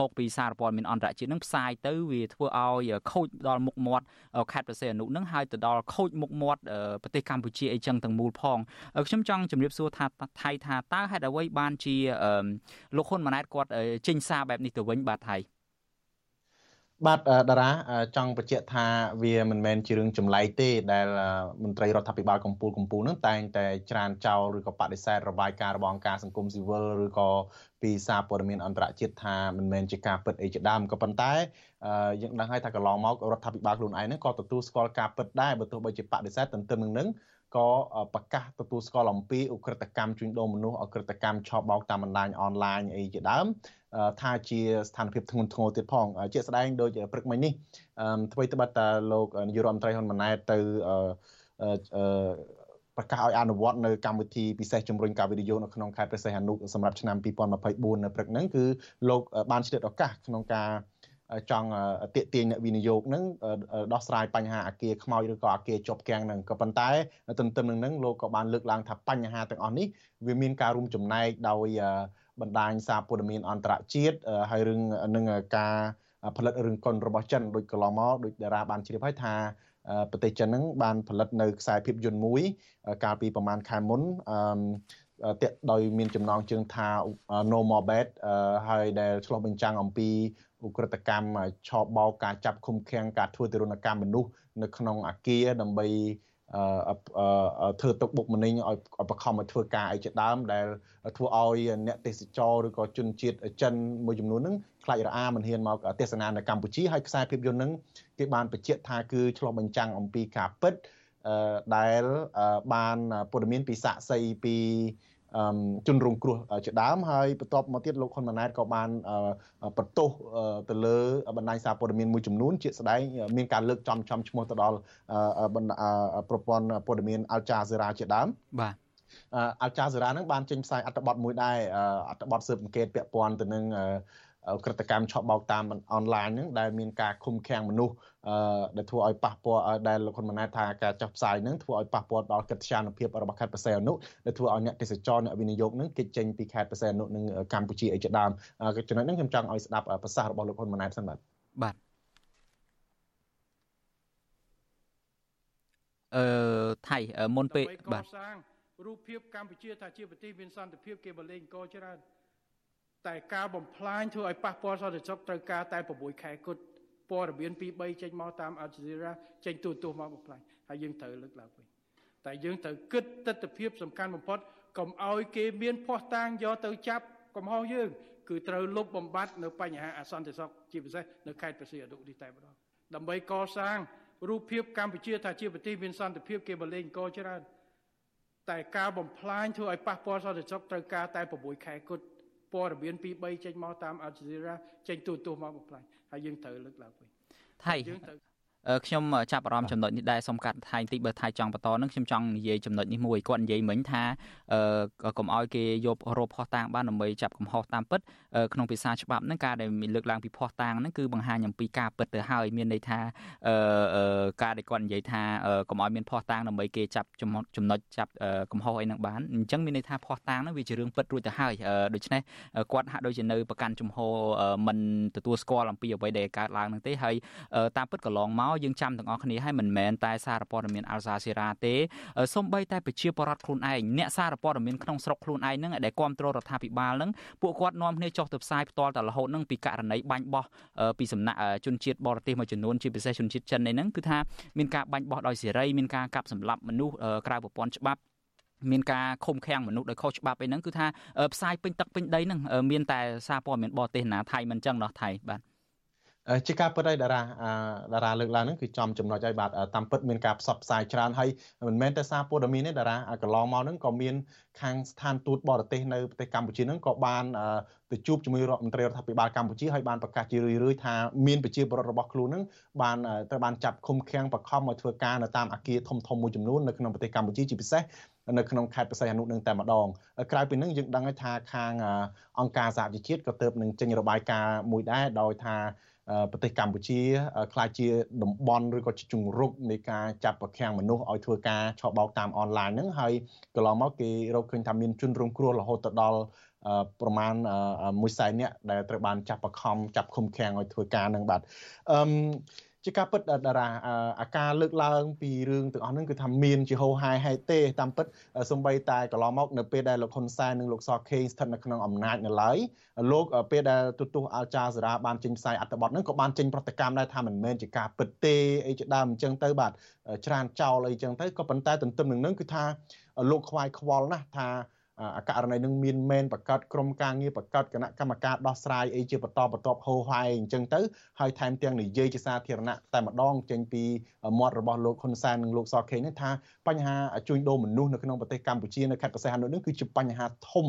[0.00, 4.04] មកពីសារព័ត៌មានអន្តរជាតិហ្នឹងផ្សាយទៅវាធ្វើឲ្យខូចដល់មុខមាត់
[4.52, 6.62] ខេត្តសេអនុនឹងហើយទៅដល់ខូចមុខមាត់
[7.02, 8.58] ប្រទេសកម្ពុជាអីចឹងទាំងមូលផង
[9.08, 10.06] ខ្ញុំចង់ជម្រាបសួរថា
[10.42, 11.96] ថៃថាតើហេតុអ្វីបានជា
[12.96, 13.70] លោកហ៊ុនម៉ាណែតគាត់
[14.06, 15.36] ចេញសារបែបនេះទៅវិញបាទថៃ
[17.06, 17.70] បាទតារា
[18.16, 18.86] ចង់បញ្ជាក់ថា
[19.22, 21.06] វាមិនមែនជារឿងចម្លែកទេដែល
[21.64, 27.28] មន្ត្រីរដ្ឋាភិបាលកម្ពុជាកម្ពុជានឹងតែងតែច្រានចោលឬក៏បដិសេធរបាយការណ៍របស់អង្គការសង្គមស៊ីវិលឬក៏
[27.82, 31.32] ពីសារព័ត៌មានអន្តរជាតិថាមិនមែនជាការពិតអីជាដើមក៏ប៉ុន្តែ
[32.22, 37.08] យើងដឹងហើយថាកន្លងមករដ្ឋាភិបាលខ្លួនឯងហ្នឹងក៏ទទួលស្គាល់ការពិតដែរបើទោះបីជាបដិសេធទន្ទឹមនឹងនឹង
[37.56, 37.68] ក៏
[38.14, 43.46] ប្រកាសទទួលស្គាល់អំពីអ ுக ្រិតកម្មជួញដូរមនុស្សអ ுக ្រិតកម្មឆបោកតាមបណ្ដាញអនឡាញអីជាដើម
[44.20, 47.52] ថាជាស្ថានភាពធ្ងន់ធ្ងរទៀតផងជាក់ស្ដែងដូចព្រឹកមិញនេះ
[48.32, 50.58] អ្វីត្បិតតែលោកនាយករដ្ឋមន្ត្រីហ៊ុនម៉ាណែតទៅ
[52.96, 58.64] ប្រកាសឲ្យអនុវត្តនៅកម្មវិធីពិសេសជំរុញការវិនិយោគនៅក្នុងខេត្តព្រះសីហនុសម្រាប់ឆ្នាំ2024នៅព្រឹកហ្នឹងគឺ
[59.08, 60.68] លោកបានឆ្លៀតឱកាសក្នុងការ
[61.50, 61.68] ចង់
[62.14, 63.24] ទាក់ទាញអ្នកវិនិយោគនឹង
[63.92, 66.88] ដោះស្រាយបញ្ហាអាគារខ្មោចឬក៏អាគារជាប់គាំងនឹងក៏ប៉ុន្តែ
[67.40, 69.86] ទន្ទឹមនឹងនឹងលោកក៏បានលើកឡើងថាបញ្ហាទាំងអស់នេះ
[70.26, 71.68] វាមានការរួមចំណែកដោយ
[72.40, 74.16] បណ្ដាញសារព័ត៌មានអន្តរជាតិ
[74.50, 74.80] ហើយរឿង
[75.16, 75.24] នឹង
[75.56, 75.76] ការ
[76.36, 79.34] ផលិតរឿងកុនរបស់ចិនដូចកន្លងមកដូចតារាបានជ្រាបហើយថា
[80.10, 82.42] ប្រទេសចិនហ្នឹងបានផលិតនៅខ្សែភាពយន្តមួយ
[83.04, 86.88] កាលពីប្រហែលខែមុនអឺតាក់ដោយមានចំណងជើងថា
[87.52, 88.06] No More Bad
[88.68, 90.08] ហើយដែលឆ្លុះបញ្ចាំងអំពី
[90.66, 94.30] ឧក្រិដ្ឋកម្មឆបបោកការចាប់ឃុំឃាំងការធ្វើទរណកម្មមនុស្ស
[94.62, 95.86] នៅក្នុងអាគារដើម្បី
[97.80, 98.78] ធ្វើទុកបុកម្នេញឲ្យ
[99.10, 100.66] បខំឲ្យធ្វើការអីជាដើមដែល
[101.16, 103.74] ធ្វើឲ្យអ្នកទេសចរឬក៏ជនជាតិចិន
[104.06, 107.70] មួយចំនួនហ្នឹងខ្លាចរអាមិនហ៊ានមកទេសនានៅកម្ពុជាហើយខ្សែភាពយន្តហ្នឹង
[108.18, 110.74] គេបានបញ្ជាក់ថាគឺឆ្លុះបញ្ចាំងអំពីការពិត
[111.76, 112.02] ដែល
[112.74, 112.98] បាន
[113.32, 114.56] ព័ត៌មានពីសាក់សីពី
[115.86, 118.88] ជនរងគ្រោះជាដើមហើយបន្ទាប់មកទៀតលោកហ៊ុនម៉ាណែតក៏បាន
[119.78, 120.10] បន្ទោស
[120.70, 120.96] ទៅលើ
[121.36, 123.00] បណ្ដាញសារព័ត៌មានមួយចំនួនជាស្ដែង
[123.36, 124.76] មានការលើកចំចំឈ្មោះទៅដល់
[126.28, 128.28] ប្រព័ន្ធព័ត៌មាន Al Jazeera ជាដើម
[128.60, 128.74] បាទ
[129.60, 131.56] អាល់ចាសេរ៉ានឹងបានចេញផ្សាយអត្ថបទមួយដែរ
[132.10, 133.64] អត្ថបទស៊ើបអង្កេតពាក់ព័ន្ធទៅនឹង
[134.64, 137.94] ក្រតកម្មឆក់បោកតាមអនឡាញហ្នឹងដែលមានការឃុំឃាំងមនុស្ស
[138.76, 143.92] ដែលធ្វើឲ្យប៉ះពាល់ដែលលោកហ៊ុនម៉ាណែតថាការចោះផ្សាយហ្នឹងធ្វើឲ្យប៉ះពាល់ដល់កិត្តិយសភាពរបស់ខេត្តបរសៃអនុ
[144.26, 148.30] ដែលធ្វើឲ្យអ្នកទេសចរអ្នកវិនិយោគហ្នឹងគេចេញពីខេត្តបរសៃអនុនិងកម្ពុជាអីជាដើម
[148.88, 151.18] ចំណុចហ្នឹងខ្ញុំចង់ឲ្យស្ដាប់ប្រសាសន៍របស់លោកហ៊ុនម៉ាណែតសិនបាទ
[151.62, 151.74] បាទ
[156.16, 156.24] អឺ
[156.88, 156.98] ថៃ
[157.36, 158.04] មុនពេលបាទ
[158.86, 161.98] រូបភាពកម្ពុជាថាជាប្រទេសមានសន្តិភាពគេបលេងកច្រើន
[163.08, 166.60] តែការបំផ្លាញធ្វើឲ្យប៉ះពាល់សន្តិសុខត្រូវការតែ6ខែគត់
[167.10, 169.12] ព័ត៌មាន2 3ចេញមកតាមអល់ជីរ៉ា
[169.44, 171.66] ចេញទូទស្សន៍មកបំផ្លាញហើយយើងត្រូវលើកឡើងវិញ
[172.26, 174.38] តែយើងត្រូវគិតទស្សនវិជ្ជាសំខាន់បំផុត
[174.78, 177.04] កុំឲ្យគេមានភ័ស្តុតាងយកទៅចាប់
[177.36, 177.88] កំហុសយើង
[178.28, 182.54] គឺត្រូវលុបបំបាត់នៅបញ្ហាអសន្តិសុខជាពិសេសនៅខេត្តព្រះសីហនុនេះតែម្ដង
[182.94, 183.78] ដើម្បីកសាង
[184.28, 187.40] រូបភាពកម្ពុជាថាជាប្រទេសមានសន្តិភាពគេបលេងកច្រើន
[188.50, 192.04] តែការបំផ្លាញធ្វើឲ្យប៉ះពាល់សន្តិសុខត្រូវការតែ6ខែគត់
[192.52, 194.54] ព័ត៌មាន2 3ចេញមកតាមអល់ជីរ៉ា
[194.88, 197.08] ចេញទូទស្សន៍មកបំផ្លាញហើយយើងត្រូវលើកឡើងវិញ
[197.64, 198.16] ថៃយើងត្រូវ
[198.86, 204.02] ខ្ញុំចាប់អារម្មណ៍ចំណុចនេះដែរសូមកាត់ថៃបន្តិចបើថៃចង់បន្តនឹងខ្ញុំចង់និយាយចំណុចនេះមួយគាត់និយាយមិញថា
[205.18, 208.00] កុំឲ្យគេយករោភ័ស្តុតាងបានដើម្បីចាប់កំហុសតាមពិត
[208.52, 213.00] ក្នុងភាសាច្បាប់ហ្នឹងការដែលមានលើកឡើងពីភ័ស្តុតាងហ្នឹងគឺបង្ហាញអំពីការពិតទៅហើយមានន័យថា
[214.42, 215.22] ការដែលគាត់និយាយថា
[215.70, 218.12] កុំឲ្យមានភ័ស្តុតាងដើម្បីគេចាប់ចំណុចចាប់
[218.52, 221.52] កំហុសអីហ្នឹងបានអញ្ចឹងមានន័យថាភ័ស្តុតាងហ្នឹងវាជារឿងពិតរួចទៅហើយ
[221.94, 222.20] ដូច្នេះ
[222.72, 224.14] គាត់ហាក់ដូចជានៅប្រកាន់ជំហរ
[224.66, 224.78] មិន
[225.16, 227.14] ទទួលស្គាល់អំពីអ្វីដែលកើតឡើងហ្នឹងទេហើយ
[227.76, 231.74] តាមពិតកន្លងមកយើងចាំទាំងអស់គ្នាហើយមិនមែនតែសារព័ត៌មានអាល់សាស៊ីរ៉ាទេ
[232.34, 237.10] សូម្បីតែប្រជាពលរដ្ឋខ្លួនឯងអ្នកសារព័ត៌មានក្នុងស្រុកខ្លួនឯងហ្នឹងដែលគ្រប់គ្រងរដ្ឋាភិបាលហ្នឹង
[237.42, 240.44] ពួកគាត់នាំគ្នាចុះទៅផ្សាយផ្ទាល់តែរហូតហ្នឹងពីករណីបាញ់បោះ
[240.98, 244.18] ពីសំណាក់ជនជាតិបរទេសមួយចំនួនជាពិសេសជនជាតិចិនហ្នឹងគឺថា
[244.58, 246.94] មានការបាញ់បោះដោយសេរីមានការកាប់សម្លាប់មនុស្ស
[247.26, 248.00] ក្រៅប្រព័ន្ធច្បាប់
[248.70, 250.86] មានការឃុំឃាំងមនុស្សដោយខុសច្បាប់អីហ្នឹងគឺថា
[251.34, 255.40] ផ្សាយពេញទឹកពេញដីហ្នឹងមានតែសារព័ត៌មានបរទេសណាថៃមិនចឹងណោះថៃបាទ
[256.46, 257.20] ជាការពិតហើយតារា
[257.94, 261.28] តារាលើកឡើងហ្នឹងគឺចំចំណុចហើយបាទតាមពិតមានការផ្សព្វផ្សាយច្រើនហើយ
[261.68, 264.14] មិនមែនតែសារព័ត៌មានទេតារាកន្លងមកហ្នឹងក៏មាន
[264.60, 267.24] ខាងស្ថានទូតបរទេសនៅប្រទេសកម្ពុជាហ្នឹងក៏បាន
[267.92, 270.94] ទៅជួបជាមួយរដ្ឋមន្ត្រីរដ្ឋាភិបាលកម្ពុជាហើយបានប្រកាសជារឿយៗថា
[271.26, 272.44] មានប្រជាពលរដ្ឋរបស់ខ្លួនហ្នឹង
[272.82, 272.98] បាន
[273.30, 277.82] ត្រូវបានចាប់ឃុំឃាំងបខំឲ្យធ្វើការនៅតាមអគារធំធំមួយចំនួននៅក្នុងប្រទេសកម្ពុជាជាពិសេស
[278.38, 279.86] នៅក្នុងខេត្តបរសៃអនុនឹងតែម្ដង
[280.32, 281.72] ក្រៅពីនឹងយើងដឹងថាខាង
[282.38, 285.56] អង្គការសហជីវជាតិក៏ទើបនឹងចេញរបាយការណ៍មួយដែរដោយថា
[286.30, 287.00] ប្រទេសកម្ពុជា
[287.52, 287.88] ខ្លាចជា
[288.22, 293.12] តំបន់ឬក៏ជាជំរុកនៃការចាប់ប្រខាំងមនុស្សឲ្យធ្វើការឆបោកតាមអនឡាញហ្នឹងហើយ
[293.54, 296.20] កន្លងមកគេរកឃើញថាមានជនរងគ្រោះរហូតទៅដល់
[297.00, 297.34] ប្រមាណ
[297.76, 301.40] 1សែននាក់ដែលត្រូវបានចាប់បខំចាប់ឃុំឃាំងឲ្យធ្វើការនឹងបាទ
[301.90, 302.00] អឺ
[302.84, 303.68] ជាការពិតតារា
[304.20, 308.06] អាការលើកឡើងពីរឿងទាំងអស់ហ្នឹងគឺថាមានជាហោហាយហើយទេតាមពិត
[308.50, 312.58] សំបីតែកន្លងមកនៅពេលដែលលោកហ៊ុនសែននិងលោកសខេងស្ថិតនៅក្នុងអំណាចនៅឡើយ
[313.12, 319.72] លោកពេលដែលទូទស្សន៍អាចារសារាបានចេញផ្សាយអត្ថបទហ្នឹងក៏បានចេញប្រតិកម្មដែរថាមិនមែនជាការពិតទេអីជាដើមអញ្ចឹងទៅបាទ
[320.26, 322.64] ច្រានចោលអីចឹងទៅក៏ប៉ុន្តែទន្ទឹមនឹងនឹងគឺថា
[323.30, 324.79] លោកខ្វាយខ្វល់ណាស់ថាអ
[325.28, 330.80] ករណីនឹងមានមែនប្រកាសក្រុមការងារប្រកាសគណៈកម្មការដោះស្រាយអីជាបន្តបន្ទាប់ហោហាយអញ្ចឹងទៅ
[331.20, 333.82] ហើយថែមទាំងនិយាយជាសាធារណៈតែម្ដងចេញពី
[334.38, 336.30] មាត់របស់លោកហ៊ុនសែននិងលោកសខេងនេះថា
[336.68, 336.96] បញ្ហា
[337.28, 340.66] ជួញដូរមនុស្សនៅក្នុងប្រទេសកម្ពុជានៅខេត្តបរសៃហនុនេះគឺជាបញ្ហាធំ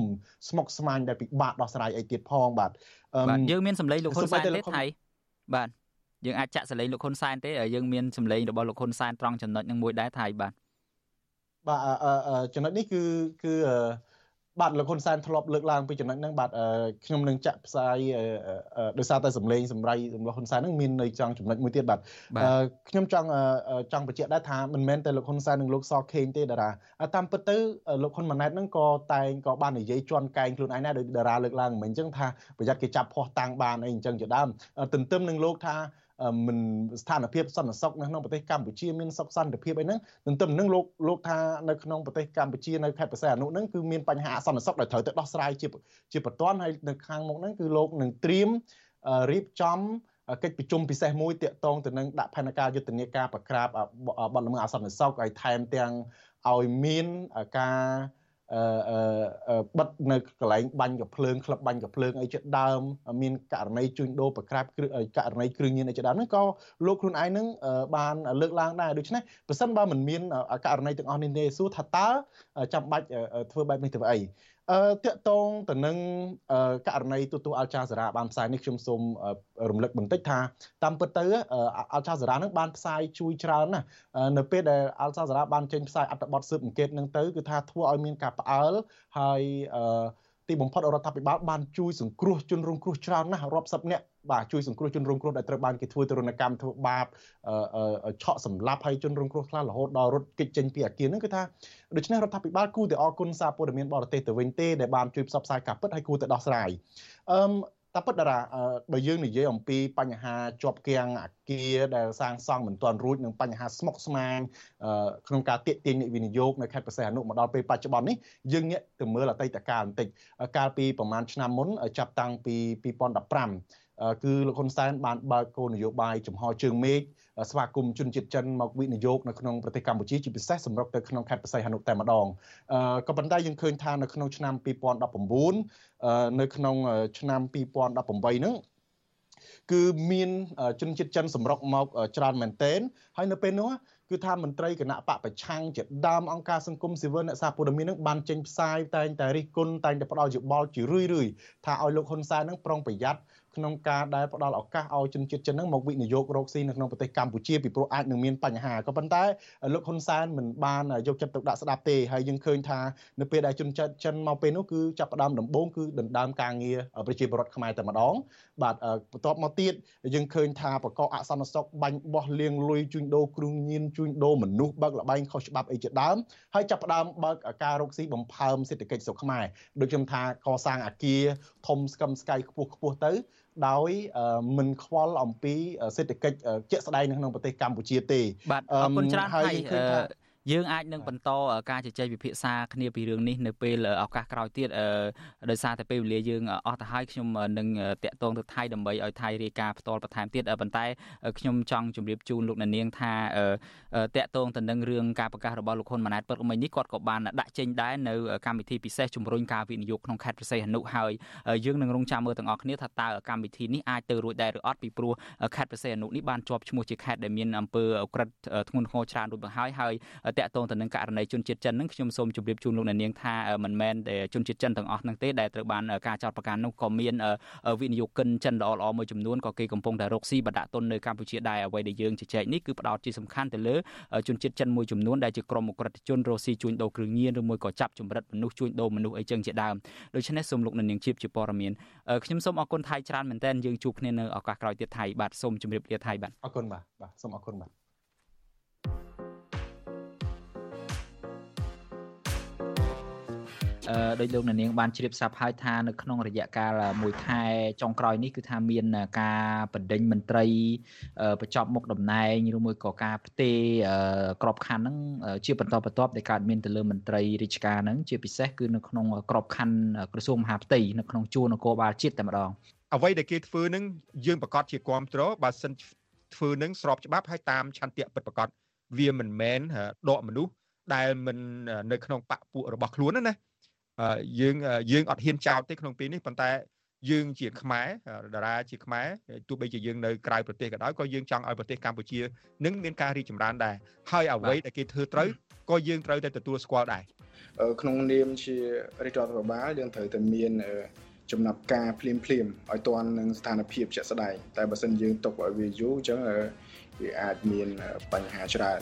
[0.50, 2.72] ស្មុគស្មាញដែលពិបាកដោះស្រាយអីទៀតផងបាទ
[3.30, 4.84] បាទយើងមានសម្លេងលោកហ៊ុនសែនទេថៃ
[5.56, 5.70] បាទ
[6.26, 10.54] យើងអាចចាក់សម្លេងលោកហ៊ុនសែនទេយើងមានសម្លេងរបស់លោកហ៊ុនសែនត្រង់ចំណុចនឹងមួយដែរថៃបាទ
[11.68, 11.80] បាទ
[12.54, 13.02] ចំណុចនេះគឺ
[13.44, 13.54] គឺ
[14.62, 16.50] បាទលោកហ៊ុនសែនធ្លាប់លើកឡើងពីចំណុចហ្នឹងបាទ
[17.06, 17.98] ខ្ញុំនឹងចាក់ផ្សាយ
[18.98, 22.00] ដោយសារតែសម្លេងសម្រៃរបស់ហ៊ុនសែនហ្នឹងមាននៅចង់ចំណុចមួយទៀតបាទ
[22.90, 23.28] ខ្ញុំចង់
[23.94, 26.70] ចង់បញ្ជាក់ដែរថាមិនមែនតែលោកហ៊ុនសែននិងលោកសខេងទេតារា
[27.16, 27.58] តាមពិតទៅ
[28.04, 34.48] លោកហ៊ុនម៉ាណែតហ្នឹងក៏តែងក៏បាននិយាយជន់កែងខ្លួនឯងដែរដោយតារាលើកឡើងមិនអញ្ចឹងថាប្រយ័ត្នគេចាប់ភ័ស្តុតាំងបានអីអញ្ចឹងជាដើម
[34.94, 35.76] ទន្ទឹមនឹងលោកថា
[36.48, 36.60] មិន
[37.02, 41.38] ស្ថានភាពសន្តិសុខនៅក្នុងប្រទេសកម្ពុជាមានសុខសន្តិភាពអីហ្នឹងទន្ទឹមនឹងលោកលោកថា
[41.70, 45.68] នៅក្នុងប្រទេសកម្ពុជានៅខេត្តបរសៃអនុហ្នឹងគឺមានបញ្ហាអសន្តិសុខដែលត្រូវទៅដោះស្រាយជា
[46.12, 48.50] ជាបន្ទាន់ហើយនៅខាងមុខហ្នឹងគឺលោកនឹងត្រៀម
[49.32, 49.80] រៀបចំ
[50.44, 53.68] កិច្ចប្រជុំពិសេសមួយតាក់ទងទៅនឹងដាក់ផែនការយុទ្ធនាការបក្រាប
[54.34, 55.92] បទល្មើសអសន្តិសុខហើយថែមទាំង
[56.50, 57.06] ឲ្យមាន
[57.60, 57.80] ការ
[59.78, 62.82] បិទនៅកន្លែងបាញ់កភ្លើងក្លឹបបាញ់កភ្លើងអីជាដើម
[63.22, 64.66] មានករណីជួញដូរប្រក្រាប
[65.18, 66.44] ករណីគ្រឿងញៀនអីជាដើមហ្នឹងក៏
[66.86, 67.48] លោកខ្លួនឯងហ្នឹង
[67.96, 70.22] បានលើកឡើងដែរដូច្នេះប្រសិនបើមិនមាន
[70.66, 72.08] ករណីទាំងអស់នេះទេសួរថាតើ
[72.74, 73.06] ចាំបាច់
[73.52, 74.20] ធ្វើបែបនេះទៅអី
[74.70, 75.98] អឺតកតងទៅនឹង
[76.88, 79.02] ករណីទូទូអល់ចាសារ៉ាបានផ្សាយនេះខ្ញុំសូម
[79.70, 80.40] រំលឹកបន្តិចថា
[80.84, 81.26] តាមពិតទៅ
[81.94, 83.86] អល់ចាសារ៉ានឹងបានផ្សាយជួយច្រើនណាស់
[84.38, 88.74] នៅពេលដែលអល់ចាសារ៉ាបានចេញផ្សាយអត្ថបទស៊ើបអង្កេតនឹងទៅគឺថាធ្វើឲ្យមានការផ្អើល
[89.20, 89.42] ហើយ
[89.76, 90.06] អឺ
[90.48, 97.08] ទីបំផុតរដ្ឋាភិបាលបានជួយសង្គ្រោះជនរងគ្រោះច្រើនណាស់រាប់សិបនាក់ បាទជួយសង្គ្រោះជនរងគ្រោះដែលត្រូវបានគេធ្វើទរណកម្មធ្វើបាប
[98.24, 101.42] ឆក់សម្លាប់ហើយជនរងគ្រោះខ្លះរហូតដល់រត់គេចចេញពីអាគារហ្នឹងគឺថា
[101.98, 106.70] ដូច្នេះរដ្ឋាភិបាលគួរតែអរគុណសារព័ត៌មានបរទេសទៅវិញទេដែលបានជួយផ្សព្វផ្សាយការពិតហើយគួរតែដោះស្រាយ
[107.32, 108.40] អឺតែពិតតារា
[108.92, 114.40] បើយើងនិយាយអំពីបញ្ហាជាប់គាំងអាគារដែលសាងសង់មិនទាន់រួចនិងបញ្ហាស្មុគស្មាញ
[115.28, 118.16] ក្នុងការទាក់ទាញអ្នកវិនិយោគនៅខេត្តបរសៃអនុមកដល់ពេលបច្ចុប្បន្ននេះ
[118.54, 120.08] យើងងាកទៅមើលអតីតកាលបន្តិច
[120.58, 122.56] កាលពីប្រហែលឆ្នាំមុនចាប់តាំងពី
[122.92, 123.91] 2015
[124.24, 127.02] គឺលោកហ៊ុនសែនបានបើកគោលនយោបាយចំហជើងមេឃ
[127.50, 132.26] ស្វាគមន៍ជនជាតិចិនមកវិនិយោគនៅក្នុងប្រទេសកម្ពុជាជាពិសេសសម្រុកទៅក្នុងខេត្តបរសៃហនុតែម្ដង
[133.08, 136.76] ក៏ប៉ុន្តែយើងឃើញថានៅក្នុងឆ្នាំ2019នៅក្នុង
[137.20, 138.56] ឆ្នាំ2018ហ្នឹង
[139.72, 140.30] គឺមាន
[140.82, 141.86] ជនជាតិចិនសម្រុកមក
[142.18, 142.80] ច្រើនមែនទែន
[143.18, 143.70] ហើយនៅពេលនោះ
[144.10, 151.28] គឺថាមន្ត្រីគណៈបកប្រឆាំងជាដើមអង្គការសង្គមស៊ីវិលអ្នកសារព័ត៌មាននឹងបានចេញផ្សាយតែងតែរិះគន់តែងតែផ្ដល់យោបល់ជារឿយរឿយ
[151.66, 153.20] ថាឲ្យលោកហ៊ុនសែននឹងប្រុងប្រយ័ត្ន
[153.56, 159.24] ក្នុងការដែលផ្ដល់ឱកាសឲ្យជនជាតិចិនហ្នឹងមកវិនិយោគរកស៊ីនៅក្នុងប្រទេសកម្ពុជាពីព្រោះអាចនឹងមានបញ្ហាក៏ប៉ុន្តែ
[159.74, 162.80] លោកហ៊ុនសែនមិនបានយកចិត្តទុកដាក់ស្ដាប់ទេហើយយើងឃើញថា
[163.20, 168.16] នៅពេលដែលជនជាតិចិនមកពេលនោះគឺចាប់ផ្ដើមដំបូងគឺដណ្ដើមការងារប្រជាពលរដ្ឋខ្មែរតែម្ដង
[168.62, 168.76] បាទ
[169.12, 169.74] បន្ទាប់មកទៀត
[170.16, 176.16] យើងឃើញថាបកកអសន្តិសុខបាញ់បោះលៀងលុយជួញដូរគ្រឿងញៀនជួញដូរមនុស្សបើកលបែងខុសច្បាប់អីជាដើម
[176.54, 179.46] ហើយចាប់ផ្ដើមបើកការរកស៊ីបំផើមសេដ្ឋកិច្ចស្រុកខ្មែរ
[179.82, 181.24] ដូចខ្ញុំថាកសាងអាគារ
[181.68, 183.12] ធំស្កឹមស្កៃខ្ពស់ខ្ពស់ទៅ
[183.68, 183.92] ដោយ
[184.58, 185.56] មិនខ្វល់អំពី
[185.98, 186.38] សេដ្ឋកិច្ច
[186.72, 189.54] ជាក់ស្ដែងនៅក្នុងប្រទេសកម្ពុជាទេបាទអរគុណច្រើនហើយ
[190.50, 191.30] យើងអាចនឹងបន្ត
[191.70, 194.70] ការជជែកវិភាសាគ្នាពីរឿងនេះនៅពេលឱកាសក្រោយទៀត
[195.50, 197.28] ដោយសារតែពេលវេលាយើងអស់ទៅហើយខ្ញុំ
[197.58, 197.68] នឹង
[198.04, 200.86] តាក់ទងទៅថៃដើម្បីឲ្យថៃរាយការណ៍ផ្ទាល់បន្ថែមទៀតប៉ុន្តែ
[201.40, 203.14] ខ្ញុំចង់ជម្រាបជូនលោកអ្នកនាងថា
[204.16, 208.14] តាក់ទងទៅនឹងរឿងការប្រកាសរបស់លោកហ៊ុនម៉ាណែតពិតមិញនេះគាត់ក៏បានដាក់ចេញដែរនៅ
[208.46, 211.12] កម្មវិធីពិសេសជំរុញការវិនិយោគក្នុងខេត្តព្រះសីហនុហើយ
[211.66, 215.14] យើងនឹងរងចាំមើលទាំងអស់គ្នាថាតើកម្មវិធីនេះអាចទៅរួចដែរឬអត់ពីព្រោះ
[215.56, 218.30] ខេត្តព្រះសីហនុនេះបានជាប់ឈ្មោះជាខេត្តដែលមានអំពើអក្រិត
[218.70, 219.94] ធ្ងន់ធ្ងរច្រើនរួចមកហើយហើយ
[220.40, 223.96] តាក់ទងទៅនឹងករណីជនជាតិចិនហ្នឹងខ្ញុំសូមជម្រាបជូនលោកអ្នកនាងថាមិនមែន
[224.34, 227.14] ជនជាតិចិនទាំងអស់ហ្នឹងទេដែលត្រូវបានការចោទប្រកាន់នោះក៏មាន
[227.82, 233.76] វិនិយោគិនចិនល្អល្អមួយចំនួនក៏គេកំពុងតែរកស៊ីបដាក់ទុននៅកម្ពុជាដែរអ្វីដែលយើងជជែកនេះគឺផ្ដោតជាសំខាន់ទៅលើ
[234.28, 239.76] ជនជាតិចិនមួយចំនួនដែលជាក្រុមអក្រិតជនរកស៊ីជួញដូរគ្រឿងញៀនឬមួយក៏ចាប់ចម្រិតមនុស្សជួញដូរមនុស្សអីចឹងជាដើម
[240.16, 241.72] ដូច្នេះសូមលោកអ្នកនាងជាជាព័ត៌មាន
[242.26, 247.81] ខ្ញុំសូមអរគុណថៃច្រើនមែនទែនយើងជួបគ្នានៅឱកាសក្រោយទៀតថៃបាទសូមជម្រាបលាថៃបាទអរគុណបាទបាទសូមអរគុណបាទ
[254.20, 257.42] ដោយលោកនាងបានជ្រាបស្រាប់ហើយថានៅក្នុងរយៈកាលមួយខែ
[257.82, 258.86] ចុងក្រោយនេះគឺថាមាន
[259.20, 260.46] ការបណ្ដេញមន្ត្រី
[261.42, 263.58] បញ្ចប់មុខតំណែងឬមួយក៏ការផ្ទេរ
[264.44, 264.98] ក្របខ័ណ្ឌហ្នឹង
[265.46, 269.78] ជាបន្តបន្ទាប់ដែលកើតមានទៅលើមន្ត្រីរាជការហ្នឹងជាពិសេសគឺនៅក្នុងក្របខ័ណ្ឌ
[270.14, 272.50] ក្រសួងមហាផ្ទៃនៅក្នុងជួរនគរបាលជាតិតែម្ដង
[272.96, 273.84] អ្វីដែលគេធ្វើនឹង
[274.26, 275.74] យើងប្រកាសជាគ្រប់គ្រងបើសិន
[276.36, 278.48] ធ្វើនឹងស្របច្បាប់ហើយតាមឆន្ទៈពិតប្រកប
[278.98, 279.60] វាមិនមែន
[280.10, 280.52] ដកមនុស្ស
[280.94, 281.38] ដែលមិន
[281.92, 283.34] នៅក្នុងបពពួករបស់ខ្លួនណា
[284.40, 284.56] យើង
[284.92, 286.50] យើងអត់ហ៊ានចោទទេក្នុងពេលនេះប៉ុន្តែ
[287.10, 287.88] យើងជាខ្មែរ
[288.36, 289.08] តារាជាខ្មែរ
[289.48, 292.20] ទោះបីជាយើងនៅក្រៅប្រទេសក៏ដោយក៏យើងចង់ឲ្យប្រទេសកម្ពុជា
[292.66, 293.76] នឹងមានការរីកចម្រើនដែរ
[294.12, 295.28] ហើយអ្វីដែលគេធ្វើត្រូវ
[295.70, 297.04] ក៏យើងត្រូវតែទទួលស្គាល់ដែរ
[297.82, 300.52] ក្នុងនាមជារដ្ឋាភិបាលយើងត្រូវតែមាន
[301.32, 306.20] ចំណាប់ការភ្លាមភ្លាមឲ្យទាន់នឹងស្ថានភាពជាក់ស្ដែងតែបើសិនយើងទុកឲ្យវាយូរអញ្ចឹង
[307.02, 307.68] វាអាចមាន
[308.14, 308.82] បញ្ហាច្រើន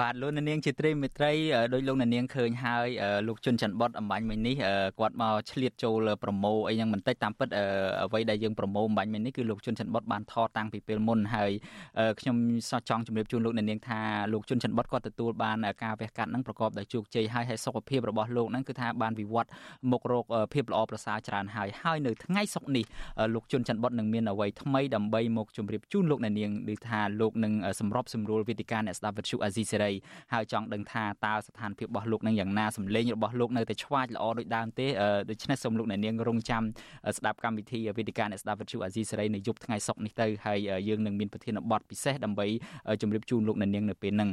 [0.00, 1.32] បាទលោកនាងជាត្រីមេត្រី
[1.72, 2.88] ដោយលោកនាងឃើញហើយ
[3.28, 4.54] លោកជុនច័ន្ទបុតអំបញ្ញមិញនេះ
[4.98, 7.48] គាត់មកឆ្លៀតចូលប្រម៉ូអីយ៉ាងបន្តិចតាមពិត
[8.04, 11.50] អ្វីដែលយើងប្រម៉ូអំបញ្ញមិញនេះគឺលោកជុនច័ន្ទបុតបានថតតាំងពីពេលមុនហើយ
[12.20, 12.36] ខ្ញុំ
[12.70, 14.00] សោះចង់ជម្រាបជូនលោកនាងថា
[14.32, 19.48] លោកជុនច័ន្ទបុតគាត់ទទួលបានការវះកាត់នឹងប្រកបដោយជោគជ័យហើយហើយសុខភាពរបស់លោកនឹងគឺថាបានវិវត្ត
[19.92, 22.84] មករកភាពល្អប្រសើរច្រើនហើយហើយនៅថ្ងៃសុក្រនេះ
[23.34, 29.85] លោកជុនច័ន្ទបុតនឹងមានអ្វីថ្មីដើម្បីមកជម្រាបជូនលោកនាងឬថាលោកនឹងសម្របសម្រួលវេទិកាអ្នកស្ដាប់វិទ្យុអាស៊ីសេរី
[30.32, 34.86] ហើយចង់ដឹងថាតើស្ថានភាពរបស់លោកនឹងយ៉ាងណាសម្លេងរបស់លោកនៅតែឆ្វាចល្អដូចដើមទេ
[35.30, 36.62] ដូច្នេះសូមលោកអ្នកនាងរងចាំ
[37.18, 42.46] ស្ដាប់កម្មវិធីវេទិកាអ្នកស្ដាប់វិទ្យុអាស៊ីសេរីនៅយប់ថ្ងៃសុក្រនេះទៅហើយយើងនឹងមានប្រធានបទពិសេសដើម្បី
[43.02, 44.30] ជម្រាបជូនលោកអ្នកនាងនៅពេលហ្នឹង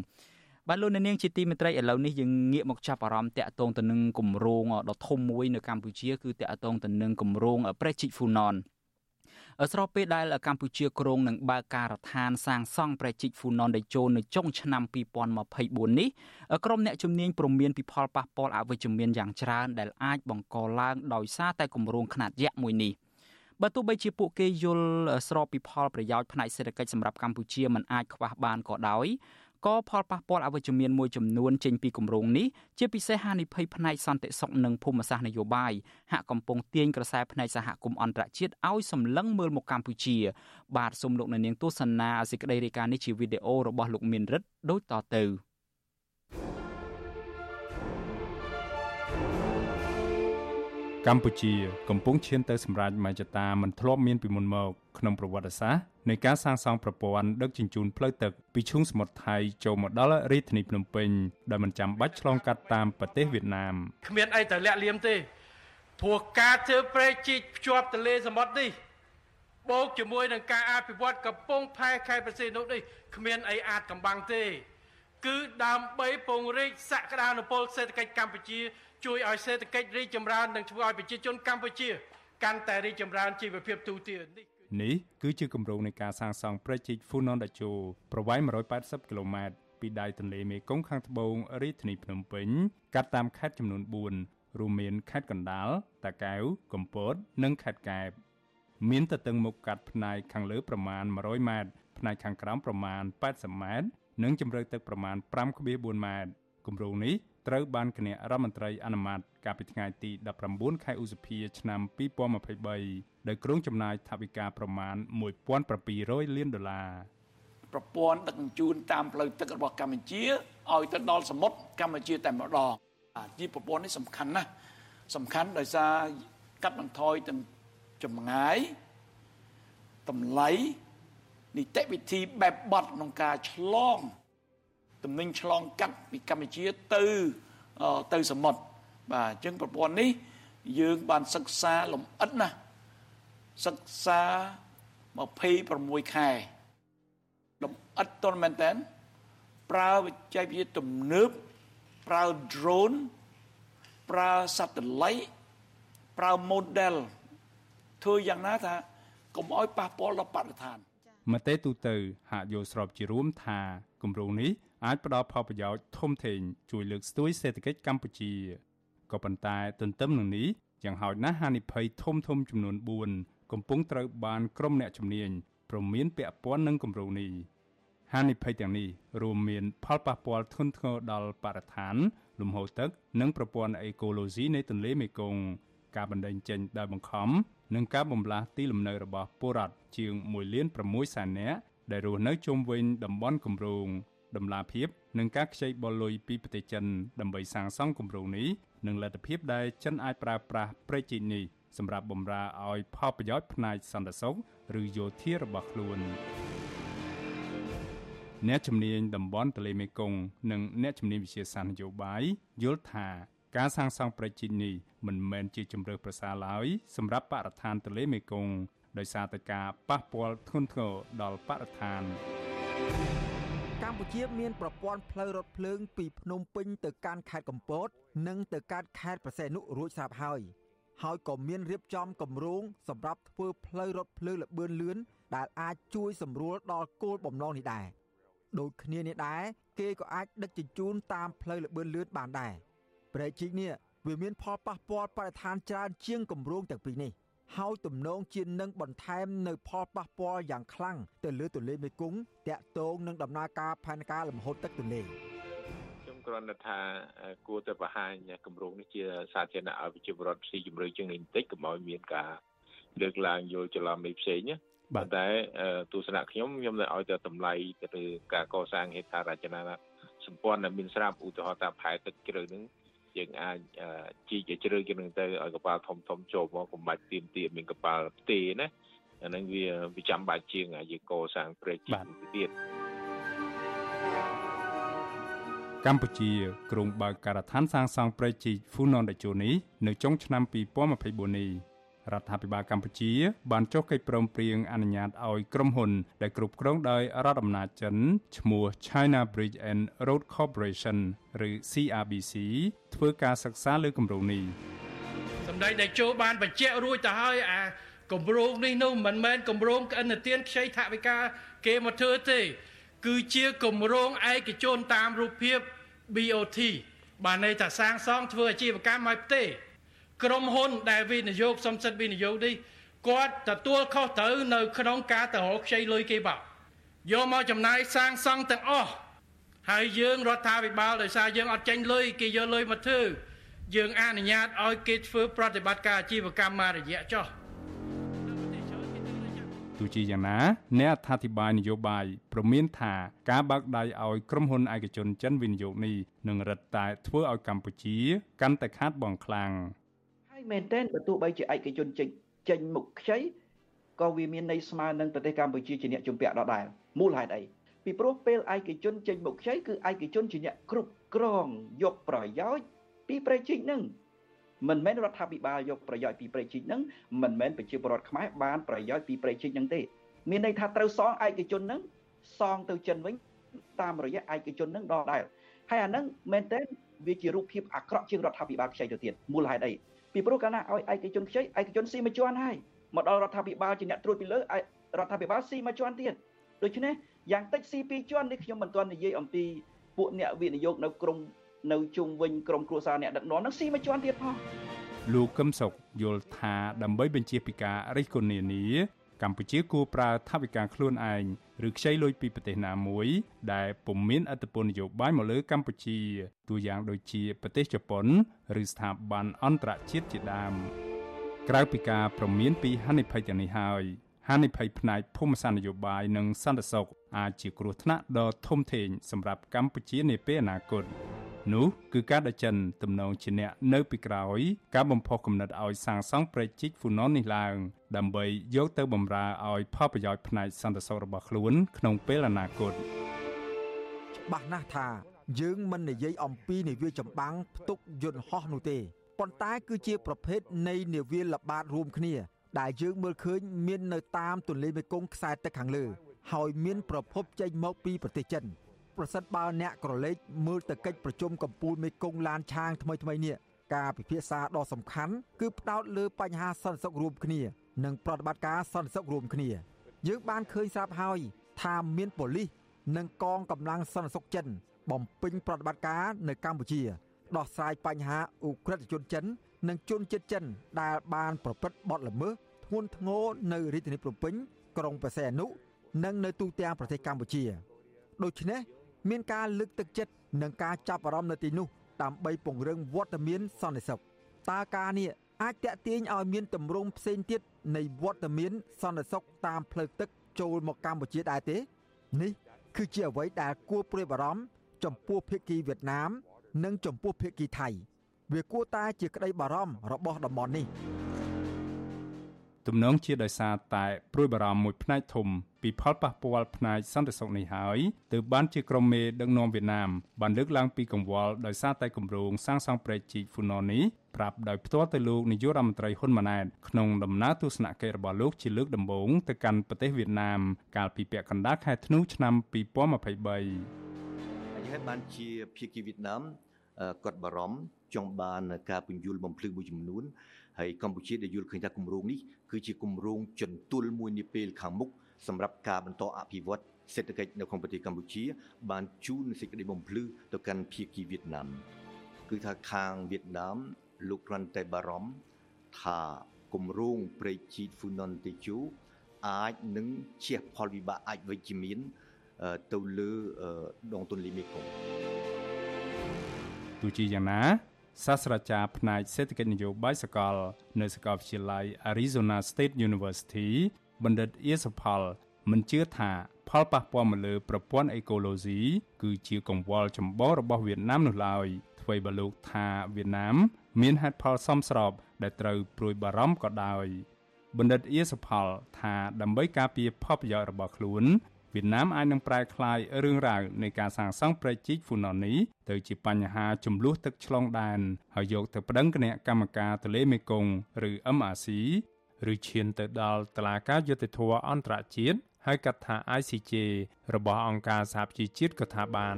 [0.70, 8.56] បាទលោកអ្នកនាងជាទីមេត្រីឥឡូវនេះយើងងាកមកចាប់អារម្មណ៍តាក់ទងទៅនឹងគម្រោងដ៏ធំមួយនៅកម្ពុជាគឺតាក់ទងទៅនឹងគម្រោងប្រេជីកហ្វូណន
[9.72, 14.84] ស្របពេលដែលកម្ពុជាគ្រងនឹងបើកការដ្ឋានសាងសង់ប្រជិកហ្វូណនដេជោនៅចុងឆ្នាំ
[15.36, 16.10] 2024នេះ
[16.66, 22.94] ក្រុមអ្នកជំនាញព្រមានពីផលប៉ះពាល់អវិជ្ជមានយ៉ាងច្រើនដែលអាចបង្កឡើងដោយសារតែគម្រោងខ្នាតយក្សមួយនេះ
[23.62, 24.88] បើទោះបីជាពួកគេយល់
[25.28, 29.08] ស្របពីផលប្រយោជន៍ផ្នែកសេដ្ឋកិច្ចសម្រាប់កម្ពុជាមិនអាចខ្វះបានក៏ដោយ
[29.66, 32.48] ក៏ផលប៉ះពាល់អវិជ្ជមានមួយចំនួនចេញពីគម្រោងនេះ
[32.80, 35.74] ជាពិសេសហានិភ័យផ្នែកសន្តិសុខនិងភូមិសាស្ត្រនយោបាយ
[36.12, 40.18] ហាក់កំពុងទាញក្រសែផ្នែកសហគមន៍អន្តរជាតិឲ្យសម្លឹងមើលមកកម្ពុជា
[40.78, 45.24] បាទសូមលោកនាងទស្សនាសេចក្តីរាយការណ៍នេះជាវីដេអូរបស់លោកមានរិទ្ធដូចតទៅ
[51.10, 51.54] កម្ពុជា
[51.90, 59.36] កំពុងឈានទៅសម្រេចមហិច្ឆតាមិនធ្លាប់មានពីមុនមកក្នុងប្រវត្តិសាស្ត្រនៃការសាងសង់ប្រព័ន្ធដឹកជញ្ជូនផ្លូវទឹកពីឈូងសមុទ្រថៃ
[59.66, 61.10] ចូលមកដល់រាជធានីភ្នំពេញ
[61.52, 63.76] ដោយមិនចាំបាច់ឆ្លងកាត់តាមប្រទេសវៀតណាម
[64.08, 65.16] គ្មានអីទៅលាក់លៀមទេ
[66.02, 68.70] ព្រោះការធ្វើប្រេកជីកភ្ជាប់ទន្លេសមុទ្រនេះ
[69.72, 72.82] បូកជាមួយនឹងការអភិវឌ្ឍកំពង់ផែខេត្តប្រសិទ្ធនុនេះ
[73.16, 74.44] គ្មានអីអាចកំបាំងទេ
[75.26, 78.60] គឺដើម្បីពង្រីកសក្តានុពលសេដ្ឋកិច្ចកម្ពុជា
[79.06, 81.90] ជួយឲ្យសេដ្ឋកិច្ចរីកចម្រើននិងធ្វើឲ្យប្រជាជនកម្ពុជា
[82.44, 84.46] កាន់តែរីកចម្រើនជីវភាពទូទៅនេះ
[84.82, 87.72] នេះគឺជាគម្រោងនៃការសាងសង់ប្រជិក Funon Dacho
[88.14, 88.40] ប្រវែង
[88.76, 92.48] 180គីឡូម៉ែត្រពីដៃទន្លេមេគង្គខាងត្បូងរាជធានីភ្នំពេញ
[92.96, 93.82] កាត់តាមខេត្តចំនួន
[94.22, 95.70] 4រួមមានខេត្តកណ្ដាល
[96.06, 97.14] តាកែវកំពត
[97.44, 98.10] និងខេត្តកែប
[98.90, 103.88] មានទទឹងមុខកាត់ផ្នែកខាងលើប្រមាណ100ម៉ែត្រផ្នែកខាងក្រោមប្រមាណ80ម៉ែត្រ
[104.24, 105.16] និងជម្រៅទឹកប្រមាណ
[105.62, 106.32] 5.4ម៉ែត្រ
[106.68, 107.16] គម្រោងនេះ
[107.48, 110.12] ត្រូវបានគណៈរដ្ឋមន្ត្រីអនុម័តកាលពីថ្ងៃទី
[110.48, 111.80] 19ខែឧសភាឆ្នាំ
[112.54, 114.96] 2023ដោយក្រុងចំណាយថវិកាប្រមាណ
[115.66, 116.90] 1700លានដុល្លារ
[117.74, 120.24] ប្រព័ន្ធដឹកជញ្ជូនតាមផ្លូវទឹករបស់កម្ពុជា
[120.72, 122.74] ឲ្យទៅដល់សមុទ្រកម្ពុជាតែម្ដង
[123.40, 124.50] ជាប្រព័ន្ធនេះសំខាន់ណាស់
[125.16, 125.94] សំខាន់ដោយសារ
[126.64, 127.40] កាត់បន្ថយទាំង
[128.04, 128.58] ចម្ងាយ
[130.10, 130.50] តម្លៃ
[131.58, 134.00] នីតិវិធីបែបបត់ក្នុងការឆ្លង
[135.04, 137.06] ទំនិញឆ្លងកាត់ពីកម្ពុជាទៅ
[138.14, 138.62] ទៅសមុទ្រ
[139.12, 140.10] បាទអញ្ចឹងប្រព័ន្ធនេះ
[140.80, 142.56] យើងបានសិក្សាលម្អិតណាស់
[143.66, 144.22] សិក្សា
[145.16, 146.30] 26ខែ
[147.64, 148.72] លម្អិតតមែនតើ
[149.72, 151.30] ប្រើវិជ្ជាវិទ្យាទំនើប
[152.08, 152.24] ប្រើ
[152.54, 152.98] drone
[154.12, 155.26] ប្រើ satellite
[156.18, 156.96] ប្រើ model
[158.04, 158.76] ធ្វើយ៉ាងណាថា
[159.36, 160.78] កុំឲ្យប៉ះពាល់ដល់បរិស្ថាន
[161.34, 161.96] មតិទូទៅ
[162.32, 163.60] ហាក់យល់ស្របជារួមថា
[164.02, 164.52] គម្រោងនេះ
[164.86, 166.40] អាចផ្ដល់ផលប្រយោជន៍ធំធេង
[166.72, 168.34] ជួយលើកស្ទួយសេដ្ឋកិច្ចកម្ពុជា
[169.12, 170.48] ក៏ប៉ុន្តែទន្ទឹមនឹងនេះ
[170.84, 172.76] យ៉ាងហោចណាស់ហានិភ័យធំធំចំនួន
[173.14, 175.30] 4កំពុងត្រូវបានក្រុមអ្នកជំនាញ
[175.70, 177.32] ព្រមមានពាក់ព័ន្ធនឹងគម្រោងនេះ
[178.14, 178.88] ហានិភ័យទាំងនេះ
[179.22, 181.96] រួមមានផលប៉ះពាល់ធ្ងន់ធ្ងរដល់បរិស្ថាន
[182.40, 185.42] លំហូរទឹក និងប្រព័ន្ធអេកូឡូស៊ីនៃទន្លេមេគង្គ
[185.96, 187.30] ការបណ្តេញចេញដោយបង្ខំ
[187.76, 191.58] និងការបំលាស់ទីលំនៅរបស់ពលរដ្ឋជាង1លាន6សែននាក់
[191.92, 193.88] ដែលរស់នៅជុំវិញតំបន់គម្រោង
[194.38, 196.86] ដំណាភាពនិងការខ្ចីបុលលុយពីប្រទេសចិន
[197.22, 198.48] ដើម្បីសាងសង់គម្រោងនេះ
[198.88, 201.44] និងលទ្ធភាពដែលចិនអាចប្រើប្រាស់ប្រេជីនេះ
[201.78, 204.36] សម្រាប់បម្រើឲ្យផលប្រយោជន៍ផ្នែកសន្តិសុខ
[204.82, 206.00] ឬយោធារបស់ខ្លួន
[208.48, 210.18] អ្នកជំនាញតំបន់ទន្លេមេគង្គ
[210.52, 212.24] និងអ្នកជំនាញវិទ្យាសាស្ត្រនយោបាយ
[212.64, 213.08] យល់ថា
[213.58, 214.74] ការសាងសង់ប្រជិញនេះ
[215.08, 216.66] មិនមែនជាជំរើសប្រសើរឡើយ
[216.98, 218.54] សម្រាប់បរិស្ថានទន្លេមេគង្គ
[218.98, 223.33] ដោយសារតែការប៉ះពាល់ធ្ងន់ធ្ងរដល់បរិស្ថាន
[223.84, 227.88] កម្ពុជាមានប្រព័ន្ធផ្លូវរថភ្លើងពីភ្នំពេញទៅកាន់ខេត្តកំពត
[228.28, 230.42] និងទៅកាន់ខេត្តប្រសេនុរួចស្រាប់ហើយ
[231.04, 234.98] ហើយក៏មានរៀបចំគម្រោងសម្រាប់ធ្វើផ្លូវរថភ្លើងលបឿនលឿន
[235.36, 237.86] ដែលអាចជួយសម្រួលដល់គោលបំណងនេះដែរ
[238.60, 239.42] ដូចគ្នានេះដែរ
[239.80, 242.54] គេក៏អាចដឹកជញ្ជូនតាមផ្លូវលបឿនលឿនបានដែរ
[243.14, 243.72] ប្រែជីកនេះ
[244.08, 247.12] វាមានផលប៉ះពាល់បរិស្ថានច្រើនជាងគម្រោងទាំងពីរនេះ
[247.58, 252.20] ហើយទំនងជានឹងបន្ថែមនៅផលប៉ះពាល់យ៉ាងខ្លាំងទៅលើទន្លេមេគង្គ
[252.50, 256.78] តាក់ទងនឹងដំណើរការផែនការលំហូរទឹកទន្លេខ្ញុំគ្រាន់តែថា
[257.48, 258.14] គួរតែបង្ហាញ
[258.46, 262.32] គម្រោងនេះជាសាធារណៈឲ្យប្រជាពលរដ្ឋស៊ីជម្រៅជាងនេះបន្តិចកុំឲ្យមានការ
[263.02, 264.56] លើកឡើងយល់ច្រឡំនេះផ្សេងណា
[264.96, 265.26] ប៉ុន្តែ
[265.94, 269.62] ទស្សនៈខ្ញុំខ្ញុំនៅឲ្យតែតម្លៃទៅលើការកសាងហេដ្ឋារចនា
[270.26, 272.64] សម្ព័ន្ធដែលមានស្រាប់ឧទាហរណ៍ថាផែទឹកជ្រៅនឹង
[273.18, 273.58] យើងអាច
[274.30, 278.68] ជីកជ្រៅជាងនឹងទៅឲ្យកប៉ាល់ធំធំចូលមកកុំបាច់ទៀមទាមានកប៉ាល់ផ្ទេណា
[279.24, 282.06] អានឹងវាវាចាំបាច់ជាងយើងកសាងព្រែកជីក
[282.36, 282.50] ទៀត
[285.86, 286.32] កម្ពុជា
[286.72, 289.54] ក្រុងបើកការដ្ឋានសាងសង់ព្រែកជីកហ្វូណនដេជូនេះ
[289.88, 290.44] នៅចុងឆ្នាំ
[290.94, 291.73] 2024នេះ
[292.12, 293.12] រដ្ឋាភិបាលកម្ពុជា
[293.52, 295.92] បានចុះកិច្ចព្រមព្រៀងអនុញ្ញាតឲ្យក្រុមហ៊ុន
[296.22, 297.96] ដែលគ្រប់គ្រងដោយរដ្ឋអំណាចចិន
[298.38, 300.98] ឈ្មោះ China Bridge and Road Corporation
[301.48, 302.34] ឬ CRBC
[302.96, 304.44] ធ្វើការសិក្សាលើគម្រោងនេះ
[305.48, 307.62] សម្ដេចតេជោបានបញ្ជាក់រួចទៅហើយអា
[308.14, 311.18] គម្រោងនេះនោះមិនមែនគម្រោងក្អិនទានខ្ចីថវិកា
[311.66, 312.40] គេមកធ្វើទេ
[313.06, 315.60] គឺជាគម្រោងឯកជនតាមរូបភាព
[316.16, 316.60] BOT
[317.26, 319.44] បានន័យថាសាងសង់ធ្វើអាជីវកម្មឲ្យផ្ទេ
[320.24, 322.54] ក្រុមហ៊ុនដែលវិនិយោគសំសិទ្ធវិនិយោគនេះ
[323.08, 326.42] គាត់ទទួលខុសត្រូវនៅក្នុងការទៅរកខ្ចីលុយគេបាក់
[327.12, 328.92] យកមកចំណាយសាងសង់ទាំងអស់
[329.70, 333.02] ហើយយើងរដ្ឋាភិបាលដោយសារយើងអត់ចេញលុយគេយកលុយមកធ្វើ
[333.76, 337.26] យើងអនុញ្ញាតឲ្យគេធ្វើប្រតិបត្តិការអាជីវកម្មមួយរយៈចោះ
[339.80, 340.38] ទោះជាយ៉ាងណា
[340.80, 342.94] អ្នកអធិប្បាយនយោបាយប្រមានថា
[343.30, 345.96] ការបើកដៃឲ្យក្រុមហ៊ុនឯកជនចិនវិនិយោគនេះ
[346.28, 347.98] នឹងរឹតតែធ្វើឲ្យកម្ពុជា
[348.42, 349.52] កាន់តែខាតបង់ខ្លាំង
[350.52, 352.08] មែនទែនបើទោះបីជាឯកជនចេញ
[352.50, 353.18] ចេញមុខខ្ចី
[354.02, 356.66] ក៏វាមានន័យស្មើនឹងប្រទេសកម្ពុជាជាអ្នកជំពាក់ដដែល
[357.00, 357.44] មូលហេតុអី
[357.86, 361.48] ពីព្រោះពេលឯកជនចេញមុខខ្ចីគឺឯកជនជាអ្នកគ្រប់គ្រង
[361.84, 362.66] យកប្រយោជន៍
[363.08, 363.82] ពីប្រជិកនឹង
[364.70, 366.82] មិនមែនរដ្ឋាភិបាលយកប្រយោជន៍ពីប្រជិកនឹង
[367.22, 369.82] មិនមែនប្រជាពលរដ្ឋខ្មែរបានប្រយោជន៍ពីប្រជិកនឹងទេ
[370.30, 371.82] មានន័យថាត្រូវសងឯកជននឹង
[372.40, 373.16] សងទៅចិនវិញ
[373.82, 375.22] តាមរយៈឯកជននឹងដល់ដែរ
[375.70, 376.60] ហើយអានឹងមែនតើ
[377.08, 379.74] វាជារូបភាពអាក្រក់ជាងរដ្ឋាភិបាលខ្ចីទៅទៀតមូលហេតុអី
[380.14, 382.56] ពីព្រោះកាលណាឲ្យឯកជនខ្ចីឯកជនស៊ីមួយជាន់ហើយ
[382.96, 384.42] មកដល់រដ្ឋាភិបាលជាអ្នកត្រួតពីលើរ
[385.06, 386.14] ដ្ឋាភិបាលស៊ីមួយជាន់ទៀត
[386.64, 386.94] ដូច្នេះ
[387.32, 389.44] យ៉ាងតិចស៊ីពីរជាន់នេះខ្ញុំមិនទាន់និយាយអំពី
[389.98, 391.18] ពួកអ្នកវិនិយោគនៅក្រម
[391.72, 394.36] នៅជុំវិញក្រមគ្រួសារអ្នកដឹកនាំនឹងស៊ីមួយជាន់ទៀតផង
[395.14, 398.66] លោកកឹមសុខយល់ថាដើម្បីបញ្ជាពីការរិះគន់នានា
[399.24, 401.24] កម្ពុជាគួរប្រើថវិកាខ្លួនឯង
[401.68, 403.08] ឬខ្ចីលុយពីប្រទេសណាមួយ
[403.54, 406.00] ដែលពុំមានអធិបុលនយោបាយមកលើកម្ពុជា
[406.50, 408.06] ទូយ៉ាងដូចជាប្រទេសជប៉ុន
[408.62, 410.54] ឬស្ថាប័នអន្តរជាតិជាដើម
[411.50, 413.84] ក្រៅពីការប្រមានពីហានិភ័យទាំងនេះហើយ
[414.28, 420.84] ហានិភ័យផ្នែកភូមិសាស្ត្រនយោបាយនិងសន្តិសុខអាចជាគ្រោះថ្នាក់ដ៏ធំធេងសម្រាប់កម្ពុជានាពេលអនាគត
[421.52, 424.40] នោះគឺការដែលចិនទំនងជាអ្នកនៅពីក្រោយ
[424.76, 427.56] ការបំផុសគំនិតឲ្យសាងសង់ប្រេជីកហ្វូណននេះឡើង
[427.98, 428.26] ដើម្បី
[428.56, 432.74] យកទៅបម្រើឲ្យផលប្រយោជន៍ផ្នែកសន្តិសុខរបស់ខ្លួនក្នុងពេលអនាគត
[434.18, 434.88] ច្បាស់ណាស់ថា
[435.40, 438.78] យើងមិននិយាយអំពីនាវាចម្បាំងផ្ទុកយន្តហោះនោះទេ
[439.20, 442.14] ប៉ុន្តែគឺជាប្រភេទនៃនាវាល្បាតរួមគ្នា
[442.60, 445.86] ដែលយើងមើលឃើញមាននៅតាមទន្លេមេគង្គខ្សែទឹកខាងលើ
[446.32, 448.46] ហើយមានប្រភពចេញមកពីប្រទេសចិន
[448.98, 450.16] ប្រសិនបើអ្នកក្រឡេក
[450.48, 453.36] មើលទៅកិច្ចប្រជុំកំពូលមេគង្គឡានឆាងថ្មីថ្មីនេះ
[453.76, 457.40] ការពិភាក្សាដ៏សំខាន់គឺផ្ដោតលើបញ្ហាសន្តិសុខរួមគ្នា
[457.86, 459.50] និងប្រតិបត្តិការសន្តិសុខរួមគ្នា
[460.08, 461.20] យើងបានឃើញស្រាប់ហើយ
[461.62, 462.50] ថាមានប៉ូលីស
[462.98, 464.48] និងកងកម្លាំងសន្តិសុខចិន
[464.92, 466.82] បំពេញប្រតិបត្តិការនៅកម្ពុជា
[467.36, 469.26] ដោះស្រាយបញ្ហាអ ுக ្រិតជនចិន
[469.70, 470.44] និងជនជាតិចិន
[470.82, 472.34] ដែលបានប្រព្រឹត្តបទល្មើស
[472.66, 473.24] ធ្ងន់ធ្ងរ
[473.54, 474.34] នៅរាជធានីភ្នំពេញ
[474.78, 475.46] ក្រុងព្រះសីហនុ
[476.04, 477.44] និងនៅទូទាំងប្រទេសកម្ពុជា
[478.24, 478.60] ដូច្នេះ
[479.10, 481.68] មានការលើកទឹកចិត្តនិងការចាប់អារម្មណ៍នៅទីនោះ
[482.02, 484.00] ដើម្បីពង្រឹងវត្តមានសន្តិសុខ
[484.50, 485.08] តើការនេះ
[485.44, 487.42] អាចតេទៀងឲ្យមានទម្រង់ផ្សេងទៀត
[487.76, 488.52] នៃវត្តមាន
[488.82, 491.58] សន្តិសុខតាមផ្លូវទឹកចូលមកកម្ពុជាដែរទេ
[492.22, 492.32] នេះ
[492.76, 494.42] គឺជាអ្វីដែលគួរព្រួយបារម្ភ
[494.84, 496.10] ចំពោះភាគីវៀតណាម
[496.64, 497.70] និងចំពោះភាគីថៃ
[498.34, 500.66] វាគួរតែជាក្តីបារម្ភរបស់តំបន់នេះ
[502.68, 505.28] ទំនងជាដោយសារតែព្រួយបារម្ភមួយផ្នែកធំ
[505.64, 507.80] ពីផលប៉ះពាល់ផ្នែកសន្តិសុខនេះហើយ
[508.14, 509.90] ទើបបានជាក្រុមមេដឹកនាំវៀតណាម
[510.22, 513.84] បានលើកឡើងពីកង្វល់ដោយសារតែគម្រោងសាងសង់ព្រែកជីកហ្វូណននេះ
[514.16, 520.40] ប្រាប់ដោយផ្ទាល់ទៅលោកនាយករដ្ឋមន្ត្រីហ៊ុនម៉ាណែតក្នុងដំណើរទស្សនកិច្ចរបស់លោកជាលើកដំបូងទៅកាន់ប្រទេសវៀតណាម
[520.78, 523.06] កាលពីពាក់កណ្ដាលខែធ្នូឆ្នាំ2023
[524.72, 526.22] ហើយបានជាភាគីវៀតណាម
[527.04, 527.58] គាត់បារម្ភ
[527.96, 530.04] ចង់បានការពន្យល់បំភ្លឺមួយចំនួន
[530.60, 532.20] ហើយកម្ពុជាដែលយល់ឃើញថាគម្រោងនេះ
[532.52, 534.90] គឺជាគម្រោងចន្ទុលមួយនាពេលខាងមុខ
[535.28, 536.64] សម្រាប់ការបន្តអភិវឌ្ឍ
[536.96, 538.24] សេដ្ឋកិច្ចនៅក្នុងប្រទេសកម្ពុជា
[538.72, 540.04] បានជូនសេចក្តីបំភ្លឺ
[540.34, 541.48] ទៅកាន់ភាគីវៀតណាម
[542.30, 543.58] គឺថាខាងវៀតណាម
[544.10, 545.12] លោកគ្រាន់តែបារម្ភ
[545.82, 546.00] ថា
[546.54, 548.58] គម្រោងព្រៃជីតហ្វូណុនតេជូ
[549.28, 549.88] អាចនឹង
[550.26, 551.80] ជះផលវិបាកអាចវិជ្ជមាន
[552.74, 553.12] ទៅលើ
[553.94, 554.70] ដងទន្លេមេគង្គ
[556.82, 557.42] ទោះជាយ៉ាងណា
[558.06, 560.36] សាស្ត្រាចារ្យផ្នែកសេដ្ឋកិច្ចនយោបាយសកល
[560.82, 563.50] នៅសាកលវិទ្យាល័យ Arizona State University
[564.04, 565.02] បណ្ឌិតអៀសផល
[565.52, 566.12] មិនជឿថា
[566.50, 568.60] ផលប៉ះពាល់មកលើប្រព័ន្ធអេកូឡូស៊ី
[569.02, 571.48] គឺជាកង្វល់ចម្បងរបស់វៀតណាមនោះឡើយ
[571.82, 573.36] អ្វីបើលោកថាវៀតណាម
[573.82, 574.92] មានហេតុផលសមស្រប
[575.22, 576.86] ដែលត្រូវព្រួយបារម្ភក៏ដោយ
[577.58, 578.48] បណ្ឌិតអៀសផល
[578.80, 581.04] ថាដើម្បីការពារផលប្រយោជន៍របស់ខ្លួន
[581.54, 585.38] វៀតណាមអាចនឹងប្រែក្លាយរឿងរ៉ាវនៃការសាងសង់ព្រែកជីកហ្វូណននេះ
[585.70, 587.80] ទៅជាបញ្ហាចំនួនទឹកឆ្លងដែន
[588.16, 591.48] ហើយយកទៅប្តឹងគណៈកម្មការទន្លេមេគង្គឬ MRC
[592.32, 595.18] ឬឈានទៅដល់តុលាការយុត្តិធម៌អន្តរជាតិ
[595.48, 596.54] ហៅកាត់ថា ICJ
[597.16, 599.18] របស់អង្គការសហប្រជាជាតិក៏ថាបាន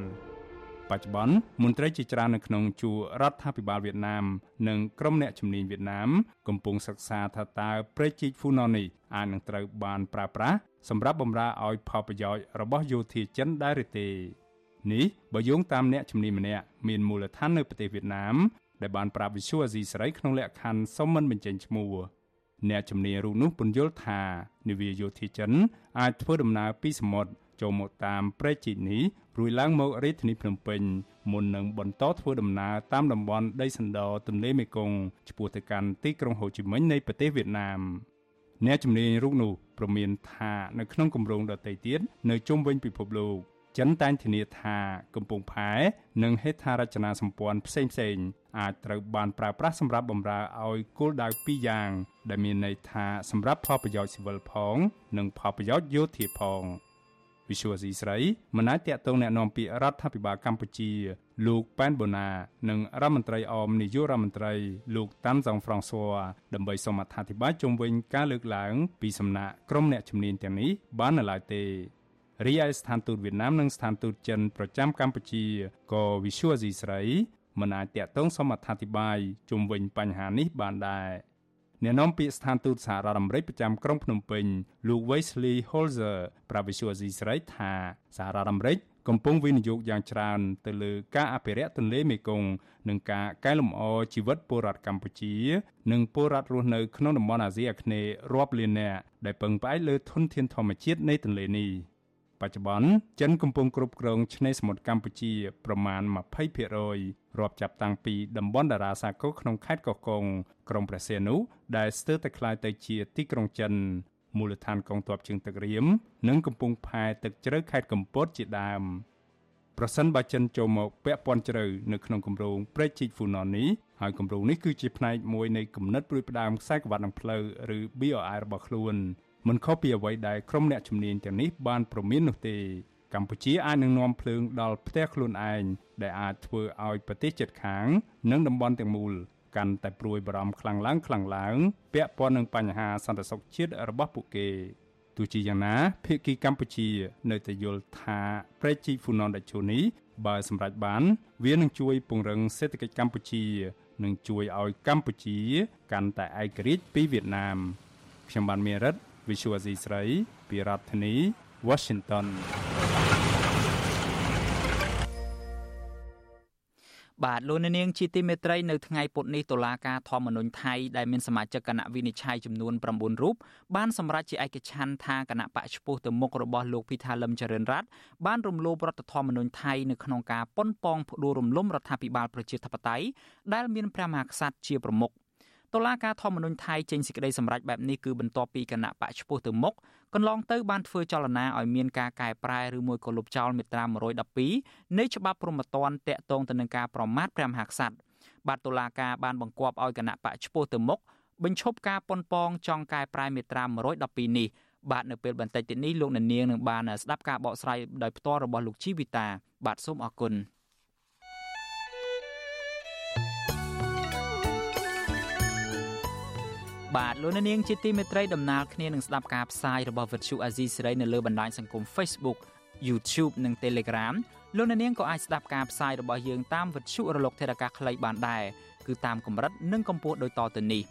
[0.90, 4.26] បច្ចុប្បន្នមន្ត្រីជាច្រើននៅក្នុងជួររដ្ឋាភិបាលវៀតណាម
[4.68, 6.10] និងក្រុមអ្នកជំនាញវៀតណាម
[6.48, 10.58] កំពុងសិក្សាថាតើព្រែកជីកហ្វូណននេះអាចនឹងត្រូវបានប្រើប្រាស់
[10.90, 14.08] សម្រាប់បម្រើឲ្យផលប្រយោជន៍របស់យោធាចិនដែរឬទេ
[14.94, 18.36] នេះបើយោងតាមអ្នកជំនាញម្នាក់មានមូលដ្ឋាននៅប្រទេសវៀតណាម
[18.82, 21.92] ដែលបានប្រាប់វិសុអាស៊ីសេរីក្នុងលក្ខខណ្ឌសុំមិនបញ្ចេញឈ្មោះ
[22.70, 24.22] អ្នកជំនាញរូបនោះពន្យល់ថា
[24.70, 25.52] នាវាយោធាចិន
[26.00, 29.02] អាចធ្វើដំណើរពីសមុទ្រចូលមកតាមព្រែកជីកនេះ
[29.38, 30.82] រួចឡើងមករាជធានីភ្នំពេញ
[31.32, 34.98] មុននឹងបន្តធ្វើដំណើរតាមតំបន់ដីសណ្ដទន្លេមេគង្គ
[35.30, 37.80] ឆ្ពោះទៅកាន់ទីក្រុងហូជីមិញនៃប្រទេសវៀតណាម
[38.66, 42.00] អ្នកជំនាញរូបនោះប្រមានថានៅក្នុងគម្រោងដទៃទៀត
[42.30, 43.38] នៅជុំវិញពិភពលោក
[43.79, 44.77] ចិនតែងធានាថា
[45.15, 45.71] កំពង់ផែ
[46.23, 48.27] និងហេដ្ឋារចនាសម្ព័ន្ធផ្សេងៗ
[48.59, 51.91] អាចត្រូវបានប្រើប្រាស់សម្រាប់បម្រើឲ្យគោលដៅពីរយ៉ាង
[52.31, 54.77] ដែលមានន័យថាសម្រាប់ផលប្រយោជន៍ស៊ីវិលផង
[55.19, 56.63] និងផលប្រយោជន៍យោធាផង
[57.51, 58.19] វិសុវស៊ីស្រី
[58.57, 60.91] មិនអាចតាក់ទងแนะនាំពាក្យរដ្ឋាភិបាលកម្ពុជា
[61.47, 62.29] លោកប៉ែនបូណា
[62.69, 64.53] និងរដ្ឋមន្ត្រីអមនាយករដ្ឋមន្ត្រី
[64.97, 66.15] លោកតាន់សងហ្វ្រង់ស៊័រ
[66.55, 68.73] ដើម្បីសូមអធិប្បាយជុំវិញការលើកឡើង
[69.03, 71.63] ពីសំណាក់ក្រុមអ្នកជំនាញទាំងនេះបាននៅឡើយទេ
[72.44, 75.46] រីឯស្ថានទូតវៀតណាមនិងស្ថានទូតចិនប្រចាំកម្ពុជា
[75.94, 77.02] ក៏វិសុវស៊ីស្រី
[77.60, 79.18] មិនអាចតាក់ទងសូមអធិប្បាយ
[79.50, 81.12] ជុំវិញបញ្ហានេះបានដែរ
[81.84, 84.46] អ្នកនាំពាក្យស្ថានទូតសហរដ្ឋអាមេរិកប្រចាំក្រុងភ្នំពេញ
[84.88, 86.20] លោក Wesley Holzer
[86.52, 87.74] ប្រាវិសុយស៊ីស្រីថា
[88.18, 88.78] សហរដ្ឋអាមេរិក
[89.08, 92.48] កំពុងវិនិយោគយ៉ាងច្រើនទៅលើការអភិរក្សទន្លេមេគង្គ
[92.90, 93.82] និងការកែលម្អ
[94.14, 95.36] ជីវិតពលរដ្ឋកម្ពុជា
[95.92, 101.72] និងពលរដ្ឋរស់នៅក្នុងតំបន់អាស៊ីអាគ្នេយ៍រាប់លាននាក់ដែលពឹងផ្អែកលើធនធានធម្មជាតិនៃទន្លេនេះ។
[102.42, 102.88] បច្ចុប្បន្ន
[103.22, 105.32] ចិនកំពុងគ្រប់គ្រងឆ្នេរសមុទ្រកម្ពុជា
[105.66, 106.02] ប្រមាណ
[106.70, 110.24] 20%រាប់ចាប់តាំងពីតំបន់តារាសាគរក្នុងខេត្តកោះកុង
[110.70, 111.36] ក្រុងព្រះសីហនុ
[111.78, 113.74] ដែលស្ទើរតែក្លាយទៅជាទីក្រុងចិន
[114.38, 115.86] មូលដ្ឋានកងទ័ពជើងទឹករៀម
[116.28, 118.84] និងកំពង់ផែទឹកជ្រៅខេត្តកំពតជាដើម
[119.78, 123.68] ប្រសិនបើចិនចូលមកពាក់ព័ន្ធជ្រៅនៅក្នុងគម្រោងព្រែកជីកហ្វូណននេះ
[124.02, 127.42] ហើយគម្រោងនេះគឺជាផ្នែកមួយនៃគំនិតព្រួយផ្ដើមខ្សែក្រវ៉ាត់នឹងផ្លូវ
[127.78, 128.96] ឬ BRI របស់ខ្លួន
[129.48, 132.58] មិនខុសពីអ្វីដែលក្រុមអ្នកជំនាញទាំងនេះបានប្រមាននោះទេ
[133.14, 135.64] កម្ពុជាអាចនឹងនាំភ្លើងដល់ផ្ទះខ្លួនឯង
[136.02, 137.86] ដែលអាចធ្វើឲ្យប្រទេសជិតខាង
[138.32, 139.14] និងតំបន់ទាំងមូល
[139.56, 141.56] កាន់តែព្រួយបារម្ភខ្លាំងឡើងខ្លាំងឡើង
[141.94, 144.48] ពាក់ព័ន្ធនឹងបញ្ហាសន្តិសុខជាតិរបស់ពួកគេ
[145.18, 145.76] ទោះជាយ៉ាងណា
[146.06, 146.90] ភាគីកម្ពុជា
[147.32, 148.20] នៅតែយល់ថា
[148.62, 149.80] ប្រេជីហ្វូណនដាជូនី
[150.26, 151.04] បើសម្រេចបាន
[151.46, 153.44] វានឹងជួយពង្រឹងសេដ្ឋកិច្ចកម្ពុជា
[154.04, 155.38] និងជួយឲ្យកម្ពុជា
[155.92, 157.58] កាន់តែឯករាជ្យពីវៀតណាម
[158.30, 158.96] ខ្ញុំបានមេរិត
[159.30, 160.04] Visual Asia ស្រី
[160.50, 161.14] ពីរដ្ឋធានី
[161.70, 162.26] Washington
[167.24, 173.36] បាទលោកនាងជាទីមេត្រីនៅថ្ងៃពុធនេះតុលាការធម្មនុញ្ញថៃដែលមានសមាជិកគណៈវិនិច្ឆ័យចំនួន9រូប
[173.76, 177.88] បានសម្រេចជាឯកច្ឆ័ន្ទថាគណៈបកឈ្មោះទៅមុខរបស់លោកភីថាលឹមចរិនរ័ត្ន
[178.26, 183.06] បានរំលោភរដ្ឋធម្មនុញ្ញថៃនៅក្នុងការប៉ុនប៉ងផ្ដួលរំលំរដ្ឋាភិបាលប្រជាធិបតេយ្យ
[183.54, 185.12] ដែលមានព្រះមហាក្សត្រជាប្រមុខ
[185.76, 189.74] តុលាការធម្មនុញ្ញថៃចេញសេចក្តីសម្រេចបែបនេះគឺបន្ទាប់ពីគណៈបកឈ្មោះទៅមុខ
[190.14, 193.84] កន្លងទៅបានធ្វើចលនាឲ្យមានការកែប្រែឬមួយក៏លុបចោលមាត្រា
[194.42, 197.96] 112នៃច្បាប់ព្រហ្មទណ្ឌតាក់ទងទៅនឹងការប្រមាថព្រះមហាក្សត្រ
[198.48, 201.00] បាទតុលាការបានបង្គាប់ឲ្យគណៈបកឈ្មោះទៅមុខ
[201.44, 203.64] បញ្ឈប់ការប៉ុនប៉ងចង់កែប្រែមាត្រា
[204.02, 204.48] 112នេះ
[204.92, 209.28] បាទនៅពេលបន្តិចទៀតនេះលោកនាងនឹងបានស្ដាប់ការបកស្រាយដោយផ្ទាល់របស់លោកជីវិតា
[209.66, 210.34] បាទសូមអរគុណ
[216.96, 222.38] បាទលោកនាងជាទីមេត្រីដំណើរគ្នានឹងស្ដាប់ការផ្សាយរបស់វិទ្យុអាស៊ីសេរីនៅលើបណ្ដាញសង្គម Facebook
[222.88, 224.14] YouTube និង Telegram
[224.58, 228.44] លោកនាងក៏អាចស្ដាប់ការផ្សាយរបស់យើងតាមវិទ្យុរលកថេរកាសខ្លីបានដែរ
[228.88, 230.84] គឺតាមកម្រិតនិងកម្ពស់ដូចតទៅនេះ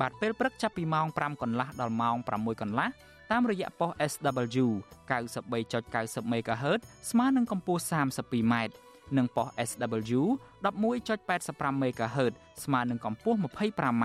[0.00, 2.88] បាទពេលព្រឹកចាប់ពីម៉ោង5កន្លះដល់ម៉ោង6កន្លះ
[3.30, 4.66] តាមរយៈប៉ុស SW
[5.10, 6.80] 93.90 MHz
[7.10, 8.54] ស្មើនឹងកម្ពស់ 32m
[9.16, 10.22] និងប៉ុស SW
[10.64, 12.32] 11.85 MHz
[12.64, 14.04] ស្មើនឹងកម្ពស់ 25m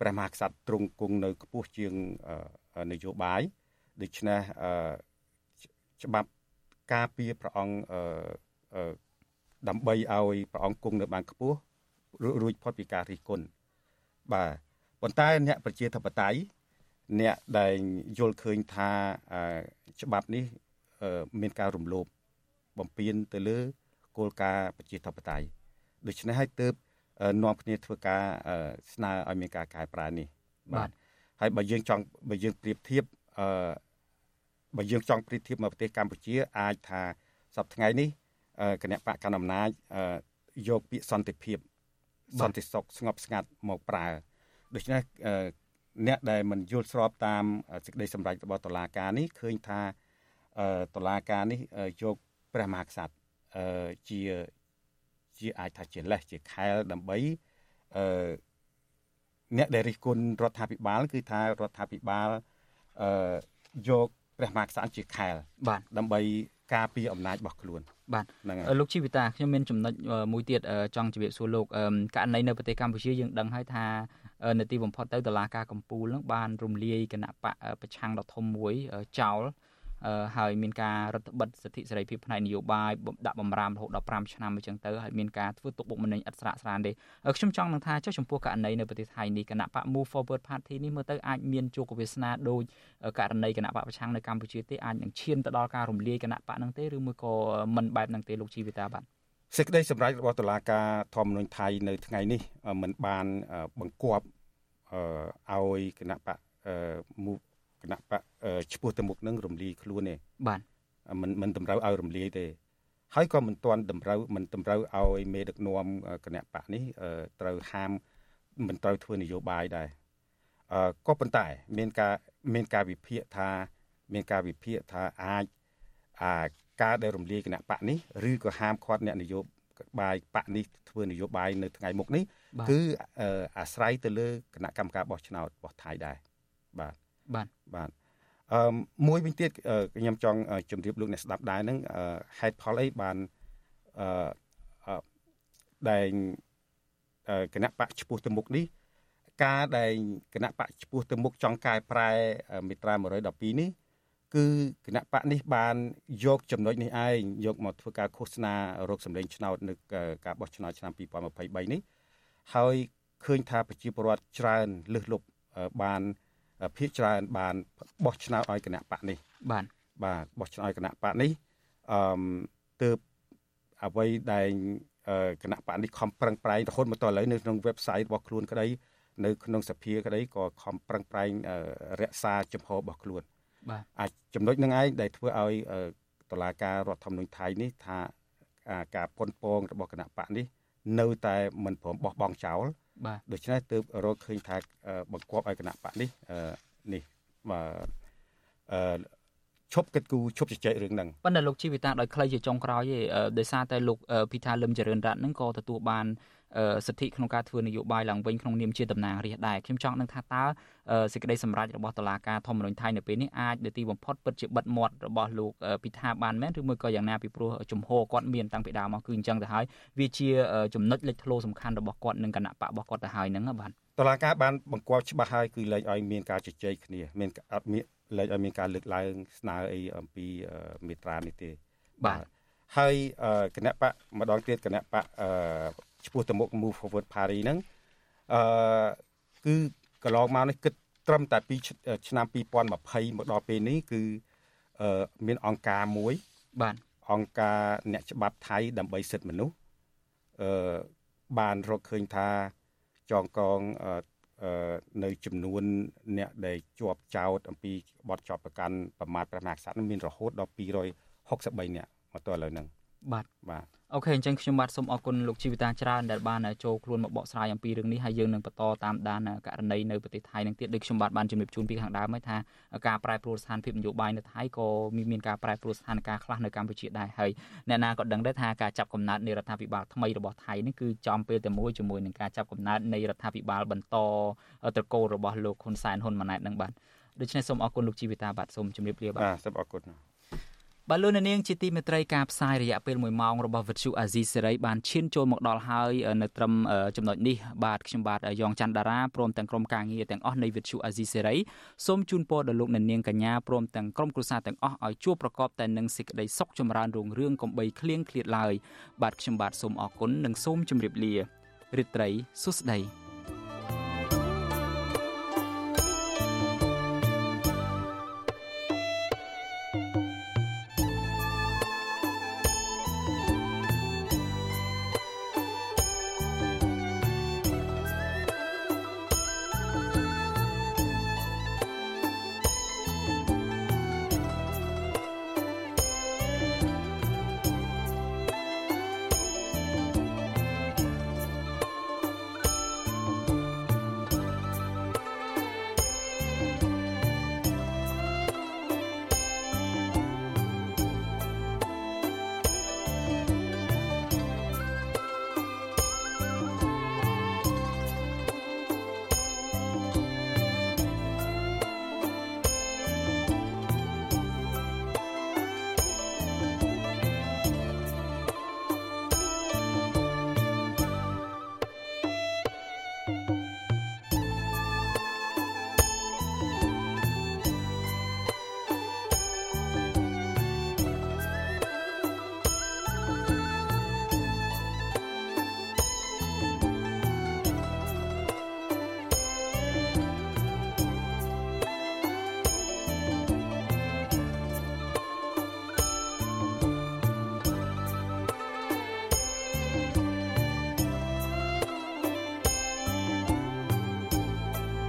[0.00, 1.92] ព្រះមហាក្សត្រទ្រង់គង់នៅខ្ពស់ជាង
[2.92, 3.42] នយោបាយ
[4.02, 4.40] ដូច្នេះ
[6.02, 6.28] ច្បាប់
[6.92, 7.76] ការពារព្រះអង្គ
[9.68, 11.56] ដើម្បីឲ្យព្រះអង្គគង់នៅបានខ្ពស់
[12.42, 13.44] រួចផុតពីការរិះគន់
[14.32, 14.50] បាទ
[15.00, 16.38] ប៉ុន្តែអ្នកប្រជាធិបតេយ្យ
[17.20, 17.74] អ្នកដែល
[18.18, 18.90] យល់ឃើញថា
[20.02, 20.44] ច្បាប់នេះ
[21.40, 22.06] មានការរំលោភ
[22.78, 23.58] បំពានទៅលើ
[24.16, 25.46] គោលការណ៍ប្រជាធិបតេយ្យ
[26.06, 26.74] ដូច្នេះហើយទើប
[27.42, 28.22] នាំគ្នាធ្វើការ
[28.92, 30.26] ស្នើឲ្យមានការកែប្រែនេះ
[30.74, 30.90] បាទ
[31.40, 33.04] ហើយបើយើងចង់បើយើងប្រៀបធៀប
[33.38, 33.70] អឺ
[34.76, 37.02] បើយើងចង់ប្រៀបធៀបមកប្រទេសកម្ពុជាអាចថា
[37.56, 38.08] សប្តាហ៍ថ្ងៃនេះ
[38.82, 39.68] គណៈបកកណ្ដាលអំណាច
[40.68, 41.58] យកពាក្យសន្តិភាព
[42.40, 44.06] សន្តិសុខស្ងប់ស្ងាត់មកប្រើ
[44.74, 45.02] ដូច្នេះ
[46.06, 47.44] អ្នកដែលមិនយល់ស្របតាម
[47.84, 49.80] សេចក្តីសម្រេចរបស់តុលាការនេះឃើញថា
[50.96, 51.60] តុលាការនេះ
[52.02, 52.16] យក
[52.54, 53.14] ព្រះមហាក្សត្រ
[54.08, 54.20] ជា
[55.38, 57.18] ជាអាចថាជាលេសជាខែលដើម្បី
[57.96, 58.30] អឺ
[59.58, 62.28] អ្នកដែលរិះគន់រដ្ឋាភិបាល គឺថារដ្ឋាភិបាល
[63.02, 63.10] អឺ
[63.88, 64.08] យក
[64.38, 65.34] ព្រះមហាក្សត្រជាខែល
[65.68, 66.20] បាទដើម្បី
[66.74, 67.80] ការពារអំណាចរបស់ខ្លួន
[68.14, 69.92] បាទហ្នឹងហើយលោកជីវិតាខ្ញុំមានចំណុច
[70.32, 70.60] មួយទៀត
[70.96, 71.66] ចង់ជម្រាបសួរលោក
[72.16, 73.84] ករណីនៅប្រទេសកម្ពុជាយើងដឹងហើយថា
[74.58, 78.72] នៅទីបំផុតទៅតុលាការកំពូលនឹងបានរំលាយគណៈបកប្រឆាំងដ៏ធំមួយ
[79.20, 79.40] ចោល
[80.36, 82.92] ហើយមានការរដ្ឋបិទសិទ្ធិសេរីភាពផ្នែកនយោបាយ
[83.26, 86.92] ដាក់បំរាមរហូតដល់5ឆ្នាំអញ្ចឹងទៅហើយមានការធ្វើទុកបុកម្នេញឥតស្រាកស្រានទេ
[87.36, 92.62] ខ្ញុំចង់នឹងថាចុះចំពោះករណីនៅប្រទេសថៃនេះគណៈបក Move Forward Party នេះមើលទៅអាចមានជោគវាសនាដូច
[93.18, 97.32] ករណីគណៈបកប្រឆាំងនៅកម្ពុជាទេអាចនឹងឈានទៅដល់ការរំលាយគណៈបកហ្នឹងទេឬមួយក៏
[97.76, 99.02] មិនបែបហ្នឹងទេលោកជីវិតាបាទ
[99.56, 100.86] សេចក្តីសម្រេចរបស់តុលាការ
[101.16, 102.40] ធម្មនុញ្ញថៃនៅថ្ងៃនេះ
[102.82, 103.26] មិនបាន
[103.80, 104.26] បង្គាប់
[105.52, 106.38] ឲ្យគណៈបក
[107.24, 107.42] Move
[107.82, 108.22] គណៈបក
[108.72, 110.14] ឈ្មោះទៅមុខនឹងរំលាយខ្លួនទេ
[110.48, 110.60] បាទ
[111.22, 112.46] មិនមិនតម្រូវឲ្យរំលាយទេ
[113.14, 115.86] ហើយក៏មិនទាន់តម្រូវមិនតម្រូវឲ្យមេដឹកនាំ
[116.24, 116.82] គណៈបកនេះ
[117.40, 117.90] ត្រូវហាម
[118.68, 119.88] មិនត្រូវធ្វើនយោបាយដែរ
[120.72, 121.46] អឺក៏ប៉ុន្តែ
[121.78, 122.14] មានការ
[122.54, 123.50] មានការវិភាគថា
[124.14, 125.44] មានការវិភាគថាអាច
[126.22, 126.34] អា
[126.82, 127.98] ការដែលរំលាយគណៈបកនេះ
[128.30, 129.40] ឬក៏ហាមឃាត់អ្នកនយោ
[130.00, 132.24] បាយបកនេះធ្វើនយោបាយនៅថ្ងៃមុខនេះ
[132.70, 132.80] គឺ
[133.58, 136.16] អាស្រ័យទៅលើគណៈកម្មការបោះឆ្នោតរបស់ថៃដែរ
[136.80, 136.94] បាទ
[137.34, 137.90] បាទបាទ
[138.52, 138.74] អឺ
[139.08, 139.50] មួយវិញទៀត
[140.00, 140.38] ខ្ញុំចង់
[140.70, 141.78] ជម្រាបលោកអ្នកស្ដាប់ដែរហ្នឹង
[142.38, 143.16] ហេតុផលអីបាន
[144.00, 145.00] អឺ
[145.90, 146.08] ដែល
[147.54, 148.64] គណៈបកឈ្មោះទៅមុខនេះ
[149.44, 149.92] ការដែល
[150.34, 152.10] គណៈបកឈ្មោះទៅមុខចង់កែប្រែ
[152.68, 153.70] មេត្រា112នេះ
[154.34, 154.44] គឺ
[154.86, 155.76] គណៈបកនេះបាន
[156.24, 158.54] យកចំណុចនេះឯងយកមកធ្វើការឃោសនា
[158.88, 159.74] រោគសម្លេងឆ្នោតនៅ
[160.26, 161.80] ការបោះឆ្នោតឆ្នាំ2023នេះ
[162.54, 162.74] ហើយ
[163.24, 165.26] ឃើញថាប្រជាពលរដ្ឋច្រើនលើសលប់
[165.82, 166.02] បាន
[166.78, 167.54] ភាគច្រើនបាន
[168.04, 169.16] បោះឆ្នោតឲ្យគណៈបកនេះ
[169.52, 169.64] បាទ
[170.04, 171.30] បាទបោះឆ្នោតឲ្យគណៈបកនេះ
[171.92, 172.00] អឺ
[172.82, 172.98] ទើប
[173.84, 174.48] អ្វីដែល
[175.42, 178.66] គណៈបកនេះខំប្រឹងប្រែងរហូតមកដល់ឥឡូវនៅក្នុង website របស់ខ្លួនក្តី
[179.24, 181.30] នៅក្នុងសភាក្តីក៏ខំប្រឹងប្រែង
[182.00, 183.22] រក្សាចំហរបស់ខ្លួន
[183.70, 185.54] បាទអាចចំណុចនឹងឯងដែលធ្វើឲ្យ
[186.30, 187.98] តឡាការរដ្ឋធម្មនុញ្ញថៃនេះថា
[188.96, 190.44] ការប៉ុនប៉ងរបស់គណៈបកនេះ
[191.00, 192.64] នៅតែមិនព្រមបោះបង់ចោល
[193.06, 194.56] បាទដូច្នេះទើបរកឃើញថា
[195.12, 196.08] បង្គាប់ឲ្យគណៈបកនេះ
[196.92, 197.02] នេះ
[198.72, 198.98] អឺ
[199.74, 202.98] ឈប់គិតគូរឈប់ជជែករឿងហ្នឹងប៉ុន្តែលោកជីវិតាដោយខ្លីជាចុងក្រោយទេ
[203.38, 203.98] ដោយសារតែលោក
[204.32, 206.06] ពិថាលឹមចរិនរតហ្នឹងក៏ទទួលបាន
[206.86, 210.42] សិទ្ធិក្នុងការធ្វើនយោបាយឡើងវិញក្នុងនាមជាតំណាងរាស្ត្រដែរខ្ញុំចង់នឹងថាតើ
[211.12, 215.52] សេចក្តីសម្រេចរបស់តុលាការធម្មនុញ្ញថៃនៅពេលនេះអាចនៅទីបំផុតពិតជាបិទមាត់របស់លោក
[215.84, 219.64] ពិថាបានមែនឬមួយក៏យ៉ាងណាពីព្រោះជំហរគាត់មានតាំងពីដើមមកគឺអញ្ចឹងទៅហើយ
[219.98, 220.28] វាជា
[220.74, 227.84] ចំណុចលេចធ្លោសំខាន់របស់គាត់នឹងគណៈបករបស់គាត់ទៅហើយហ្នឹងបាទតឡាការបានបង្គាប់ច្បាស់ហើយគឺលែងឲ្យមានការជជែកគ្នាមានអត់មាន
[228.18, 230.26] លែងឲ្យមានការលើកឡើងស្នើអីអំពី
[230.86, 231.50] មេត្រានេះទេ
[232.06, 232.20] បាទ
[232.76, 232.94] ហើយ
[233.56, 235.06] គណៈបកម្ដងទៀតគណៈបក
[236.08, 237.58] ឈ្មោះទៅមុខ Move Forward Party ហ្នឹង
[238.32, 238.40] អឺ
[239.46, 239.54] គឺ
[240.04, 240.74] កន្លងមកនេះគិត
[241.08, 241.56] ត្រឹមតែពី
[242.08, 244.02] ឆ្នាំ2020មកដល់ពេលនេះគឺ
[244.80, 246.14] អឺមានអង្គការមួយ
[246.62, 246.76] បាទ
[247.12, 247.60] អង្គការ
[247.92, 249.54] អ្នកច្បាប់ថៃដើម្បីសិទ្ធិមនុស្ស
[250.42, 250.76] អឺ
[251.38, 252.28] បានរកឃើញថា
[253.10, 254.72] ចងកងអឺ
[255.04, 255.62] នៅចំនួន
[256.18, 257.72] អ្នកដែលជាប់ចោតអំពី
[258.08, 262.66] បទជាប់ប្រកាន់ប្រមាថព្រះមហាក្សត្រនឹងមានរហូតដល់263អ្នកមកទល់ឥឡូវហ្នឹង
[263.12, 272.36] បាទបាទ អូខេអញ្ចឹងខ្ញុំបាទសូមអរគុណលោកជីវិតាច្រើនដែលបានចូលខ្លួនមកបកស្រាយអំពីរឿងនេះហើយយើងនឹងបន្តតាមដានករណីនៅប្រទេសថៃនឹងទៀតដូចខ្ញុំបាទបានជំរាបជូនពីខាងដើមហើយថា
[272.86, 274.68] ការប្រែប្រួលស្ថានភាពនយោបាយនៅថៃក៏
[275.10, 277.30] មានការប្រែប្រួលស្ថានភាពខ្លះនៅកម្ពុជាដែរហើយ
[277.68, 283.96] អ្នកណាក៏ដឹងដែរថាការចាប់កំណើតនៃរដ្ឋាភិបាលថ្មីរបស់ថៃនេះគឺចំពេលតែមួយជាមួយនឹងការចាប់កំណើតនៃរដ្ឋាភិបាលបន្ត
[284.76, 286.72] ត្រកូលរបស់លោកហ៊ុនសែនហ៊ុនម៉ាណែតនឹងបាទ
[287.20, 289.82] ដូច្នេះសូមអរគុណលោកជីវិតាបាទសូមជម្រាបលាបាទបាទសូមអរគុណ
[290.90, 296.52] បាទលោកនាងជាទីមេត្រីការផ្សាយរយៈពេល1ម៉ោងរបស់វិទ្យុអាស៊ីសេរីបានឈានចូលមកដល់ហើយនៅត្រឹម
[296.96, 301.36] ចំណុចនេះបាទខ្ញុំបាទយ៉ងច័ន្ទដារាព្រមទាំងក្រុមការងារទាំងអស់នៃវិទ្យុអាស៊ីសេរី
[301.86, 308.52] សូមជូនពរដល់លោកនាងកញ្ញាព្រមទាំងក្រុមគ្រួសារទាំងអស់ឲ្យជួបប្រកបតែនឹងសេចក្តីសុខចម្រើនរុងរឿងកំបីគ្លៀងគ្លាតឡើយ
[309.02, 311.14] បាទខ្ញុំបាទសូមអរគុណនិងសូមជម្រាបលា
[311.78, 312.08] រីត្រី
[312.42, 313.07] សុស្ដី